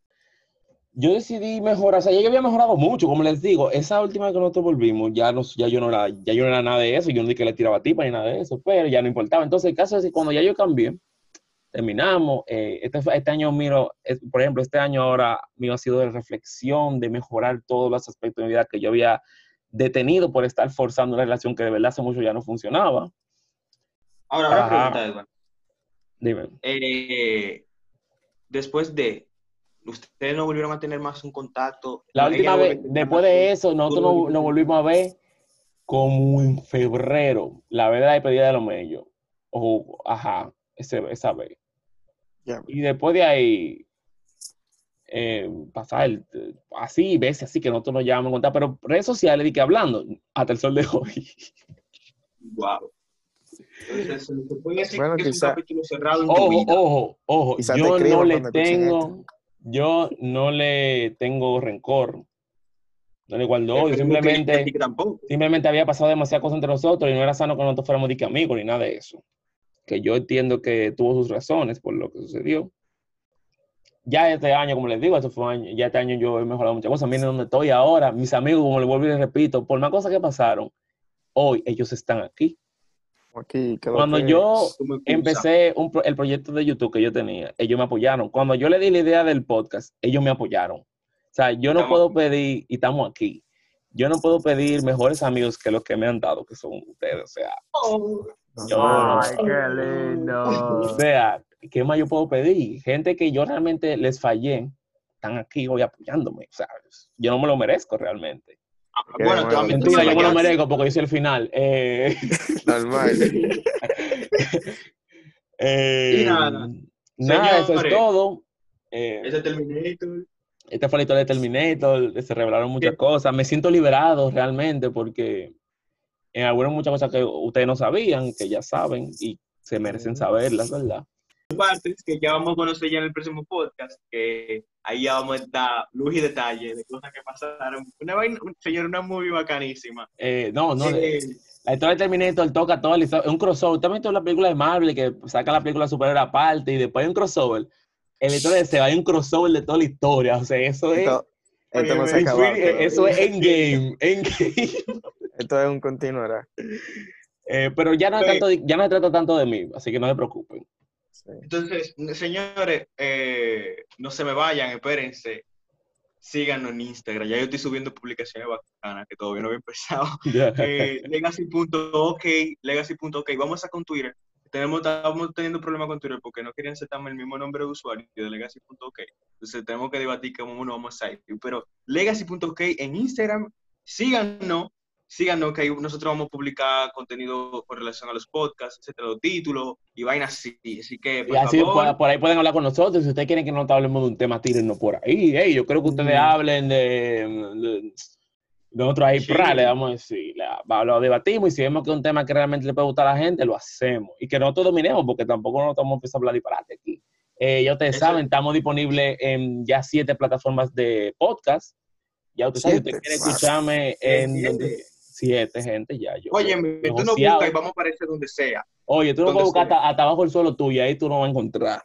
[0.97, 4.25] Yo decidí mejorar, o sea, ya yo había mejorado mucho, como les digo, esa última
[4.25, 6.79] vez que nosotros volvimos, ya, no, ya, yo no era, ya yo no era nada
[6.79, 9.01] de eso, yo no dije que le tiraba tipa ni nada de eso, pero ya
[9.01, 9.43] no importaba.
[9.43, 10.97] Entonces, el caso es que cuando ya yo cambié,
[11.71, 15.99] terminamos, eh, este, este año miro, es- por ejemplo, este año ahora mío ha sido
[15.99, 19.21] de reflexión, de mejorar todos los aspectos de mi vida que yo había
[19.69, 23.11] detenido por estar forzando una relación que de verdad hace mucho ya no funcionaba.
[24.29, 24.69] Ahora, una Ajá.
[24.69, 25.27] pregunta, Edward.
[26.19, 26.49] Dime.
[26.61, 27.65] Eh,
[28.47, 29.27] después de,
[29.85, 32.03] ¿ustedes no volvieron a tener más un contacto?
[32.13, 35.17] La última vez, después de eso, nosotros nos, nos volvimos a ver
[35.85, 39.05] como en febrero, la vez de la despedida de los medios.
[39.51, 41.57] O, ajá, ese, esa vez.
[42.67, 43.85] Y después de ahí,
[45.07, 46.25] eh, pasar el-
[46.77, 50.03] así, veces así que nosotros nos llamamos a contar, pero redes sociales, y que hablando,
[50.33, 51.27] hasta el sol de hoy.
[52.39, 52.91] Wow.
[53.89, 56.73] Entonces, se puede decir Bueno, que es quizá- un capítulo cerrado en tu Ojo, vida.
[56.73, 59.25] ojo, ojo, yo no le tengo,
[59.67, 62.23] yo no le tengo rencor,
[63.27, 64.63] no le guardo odio, simplemente...
[65.27, 68.25] simplemente había pasado demasiadas cosas entre nosotros y no era sano que nosotros fuéramos de
[68.25, 69.23] amigos ni nada de eso.
[69.87, 72.71] Que yo entiendo que tuvo sus razones por lo que sucedió.
[74.03, 76.45] Ya este año, como les digo, este fue un año, ya este año yo he
[76.45, 77.09] mejorado muchas cosas.
[77.09, 78.11] Miren dónde estoy ahora.
[78.11, 80.71] Mis amigos, como les vuelvo y les repito, por más cosas que pasaron,
[81.33, 82.59] hoy ellos están aquí.
[83.35, 84.69] Aquí, Cuando yo
[85.05, 88.29] empecé un el proyecto de YouTube que yo tenía, ellos me apoyaron.
[88.29, 90.79] Cuando yo le di la idea del podcast, ellos me apoyaron.
[90.79, 90.85] O
[91.31, 92.15] sea, yo no Estamos puedo aquí.
[92.15, 93.43] pedir, y estamos aquí,
[93.91, 97.23] yo no puedo pedir mejores amigos que los que me han dado, que son ustedes.
[97.23, 97.53] O sea,
[98.69, 100.43] yo, Ay, qué lindo.
[100.81, 102.81] o sea, ¿qué más yo puedo pedir?
[102.81, 104.69] Gente que yo realmente les fallé,
[105.15, 106.45] están aquí hoy apoyándome.
[106.45, 106.67] O sea,
[107.17, 108.59] yo no me lo merezco realmente.
[109.17, 109.61] Bueno, bueno.
[109.61, 111.49] tú Mentira, yo me lo merezco porque hice el final.
[111.53, 112.15] Eh,
[112.65, 113.11] Normal.
[115.57, 116.69] eh, Y nada.
[117.17, 118.43] nada, eso es todo.
[118.91, 120.25] Eh, Ese Terminator.
[120.69, 123.33] esta fue la historia de Terminator, se revelaron muchas cosas.
[123.33, 125.53] Me siento liberado realmente porque
[126.33, 130.69] en algunas muchas cosas que ustedes no sabían, que ya saben y se merecen saberlas,
[130.69, 131.03] ¿verdad?
[131.55, 135.41] Partes que ya vamos a conocer ya en el próximo podcast, que ahí ya vamos
[135.41, 137.85] a dar luz y detalle de cosas que pasaron.
[137.99, 140.07] Una vaina, un- señor, una muy bacanísima.
[140.17, 141.19] Eh, no, no, Eh,
[141.65, 143.79] la historia de Terminator toca historia, es un crossover.
[143.81, 147.07] También toda la película de Marvel que saca la película superior aparte y después hay
[147.09, 147.67] un crossover.
[148.19, 150.37] En la historia de Seba hay un crossover de toda la historia.
[150.37, 150.99] O sea, eso es.
[150.99, 151.27] Esto,
[151.71, 152.79] esto no se todavía.
[152.79, 153.97] eso es Endgame.
[153.99, 154.53] Endgame.
[155.37, 156.47] Esto es un continuará.
[157.47, 158.25] Eh, pero ya no, Sí.
[158.25, 160.65] tanto, ya no se trata tanto de mí, así que no se preocupen.
[161.15, 161.31] Sí.
[161.41, 165.45] Entonces, señores, eh, no se me vayan, espérense.
[166.19, 167.27] Síganos en Instagram.
[167.27, 170.07] Ya yo estoy subiendo publicaciones bacanas que todavía no había empezado.
[170.67, 172.25] Eh, legacy.ok,
[172.61, 173.29] legacy.ok.
[173.37, 174.15] Vamos a un Twitter.
[174.51, 178.07] Tenemos, estamos teniendo problemas con Twitter porque no quieren aceptarme el mismo nombre de usuario
[178.15, 178.99] de legacy.ok.
[179.33, 181.21] Entonces tenemos que debatir cómo uno vamos a ir.
[181.41, 183.51] Pero legacy.ok en Instagram,
[183.83, 184.69] síganos,
[185.15, 189.19] síganos que ahí nosotros vamos a publicar contenido con relación a los podcasts, etcétera, los
[189.21, 190.57] títulos y vainas así.
[190.79, 193.03] Así que, por Y así favor, por, por ahí pueden hablar con nosotros.
[193.03, 195.35] Si ustedes quieren que nosotros hablemos de un tema, tírennos por ahí.
[195.35, 196.17] Ey, yo creo que ustedes Mm.
[196.23, 196.75] hablen de,
[197.55, 199.31] de, ahí, Sí.
[199.31, 202.25] pra, le damos a decir, la- lo debatimos y si vemos que es un tema
[202.25, 204.09] que realmente le puede gustar a la gente, lo hacemos.
[204.19, 207.01] Y que nosotros dominemos, porque tampoco nos estamos empezando a hablar disparate aquí.
[207.39, 211.75] Eh, ya ustedes Eso- saben, estamos disponibles en ya siete plataformas de podcast.
[212.33, 214.83] Ya ustedes saben, usted quiere escucharme en donde-
[215.15, 216.17] siete, gente, ya.
[216.17, 216.53] Yo, Oye,
[216.83, 218.65] tú no buscas y vamos a aparecer donde sea.
[218.85, 221.27] Oye, tú no puedes buscar hasta, hasta abajo el suelo tuyo, ahí tú no vas
[221.27, 221.81] a encontrar.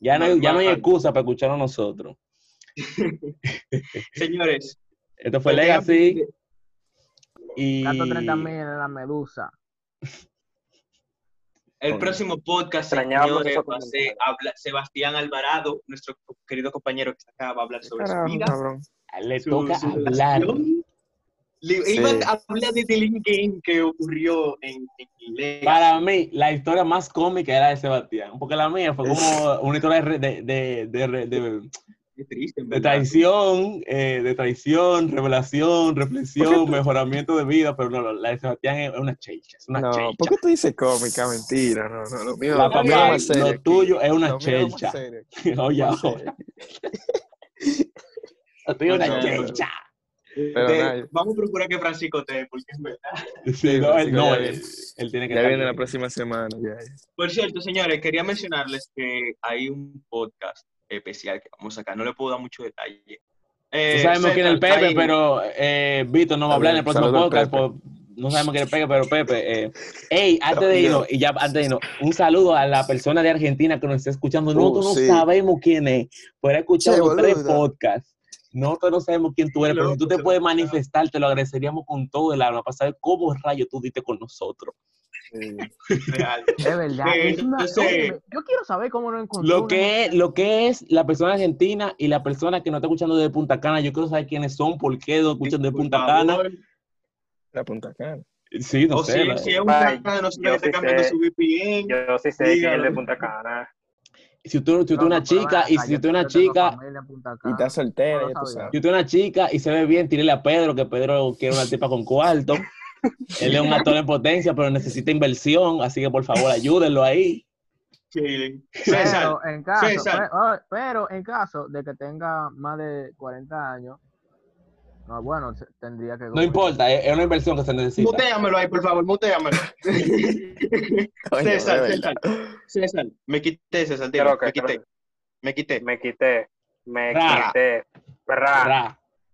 [0.00, 2.16] Ya no, hay, ya no hay excusa para escucharnos nosotros.
[4.12, 4.78] Señores,
[5.16, 6.24] Esto fue Legacy
[7.56, 7.84] y...
[7.84, 9.50] Gato 30 mil en la medusa.
[11.80, 14.16] El próximo podcast, señores, va a ser
[14.56, 16.16] Sebastián Alvarado, nuestro
[16.46, 18.46] querido compañero que está acá, va a hablar sobre su Carajo, vida.
[18.46, 18.80] cabrón.
[19.22, 20.40] Le su- toca su hablar.
[20.40, 20.84] relación.
[21.66, 21.96] Le- Sí.
[21.96, 25.64] Iba a hablar de The Link Game que ocurrió en, en Legacy.
[25.64, 29.76] Para mí, la historia más cómica era de Sebastián, porque la mía fue como una
[29.78, 31.60] historia de, de, de, de,
[32.28, 38.38] triste, traición, eh, de traición, revelación, reflexión, mejoramiento de vida, pero no, no, la de
[38.38, 39.90] Sebastián es una chelcha, es una No.
[40.18, 41.26] ¿por qué tú dices cómica?
[41.28, 44.40] Mentira, no, no, lo mío, La lo mío más serio lo tuyo es una Lo
[44.40, 44.68] serio.
[45.58, 46.36] Oye, ahora.
[48.66, 49.68] Lo tuyo es una chelcha.
[50.34, 51.06] Pero De- nada.
[51.12, 52.98] vamos a procurar que Francisco te, porque es verdad.
[53.54, 54.62] Sí, no, él, no, ya él, viene.
[54.96, 56.48] él tiene que Ya viene la próxima semana.
[56.60, 56.76] Ya.
[57.14, 61.96] Por cierto, señores, quería mencionarles que hay un podcast especial que vamos a sacar.
[61.96, 63.20] No le puedo dar mucho detalle.
[63.70, 66.72] Eh, No sabemos quién es el Pepe, ahí- pero eh, Víctor no va a hablar
[66.72, 67.50] en el próximo podcast.
[67.50, 67.74] Por-
[68.16, 69.64] no sabemos quién es el Pepe, pero Pepe.
[69.64, 69.72] Eh,
[70.10, 73.30] ey, antes de irnos, y ya antes de irnos, un saludo a la persona de
[73.30, 74.52] Argentina que nos está escuchando.
[74.52, 75.06] Uh, Nosotros no sí.
[75.08, 76.06] sabemos quién es,
[76.40, 78.13] pero ha escuchado los tres podcasts.
[78.54, 81.18] Nosotros no sabemos quién tú eres, pero si tú te Loco, puedes se- manifestar, te
[81.18, 84.74] lo agradeceríamos con todo el alma para saber cómo rayo tú diste con nosotros.
[85.30, 85.56] Sí.
[86.18, 86.44] Real.
[86.56, 87.06] Es verdad.
[87.16, 89.48] Es una- yo quiero saber cómo no encontró.
[89.48, 92.78] Lo una- que, es, lo que es la persona argentina y la persona que nos
[92.78, 95.72] está escuchando desde Punta Cana, yo quiero saber quiénes son, por qué nos escuchan de
[95.72, 96.38] Punta Cana.
[97.52, 98.22] La punta cana.
[98.60, 99.12] Sí, no O sé.
[99.22, 101.08] si, la- si es un de yo que está sí cambiando sé.
[101.08, 102.90] su VPN, Yo sí sé quién es el de.
[102.92, 103.68] Punta Cana.
[104.44, 106.76] Si tú, si tú No, una chica y si tú una chica,
[107.44, 108.28] Y está soltera,
[108.72, 111.64] si tú una chica y se ve bien, tírele a Pedro, que Pedro quiere una
[111.66, 112.54] tipa con cuarto.
[113.40, 117.46] Él es un actor en potencia, pero necesita inversión, así que por favor ayúdenlo ahí.
[118.10, 118.62] sí.
[118.72, 120.30] César, Pero en caso, César.
[120.70, 123.98] pero en caso de que tenga más de 40 años,
[125.08, 126.24] no, bueno, tendría que.
[126.24, 128.10] No importa, es una inversión que se necesita.
[128.10, 129.56] muteamelo ahí, por favor, muteamelo.
[131.30, 132.14] Coño, César, César,
[132.66, 134.80] César, me quité, César, dime, Creo que- me quité,
[135.42, 135.80] me quité.
[135.80, 136.48] Me quité.
[136.86, 137.84] Me quité.
[138.26, 138.64] Ra.
[138.64, 138.98] Ra.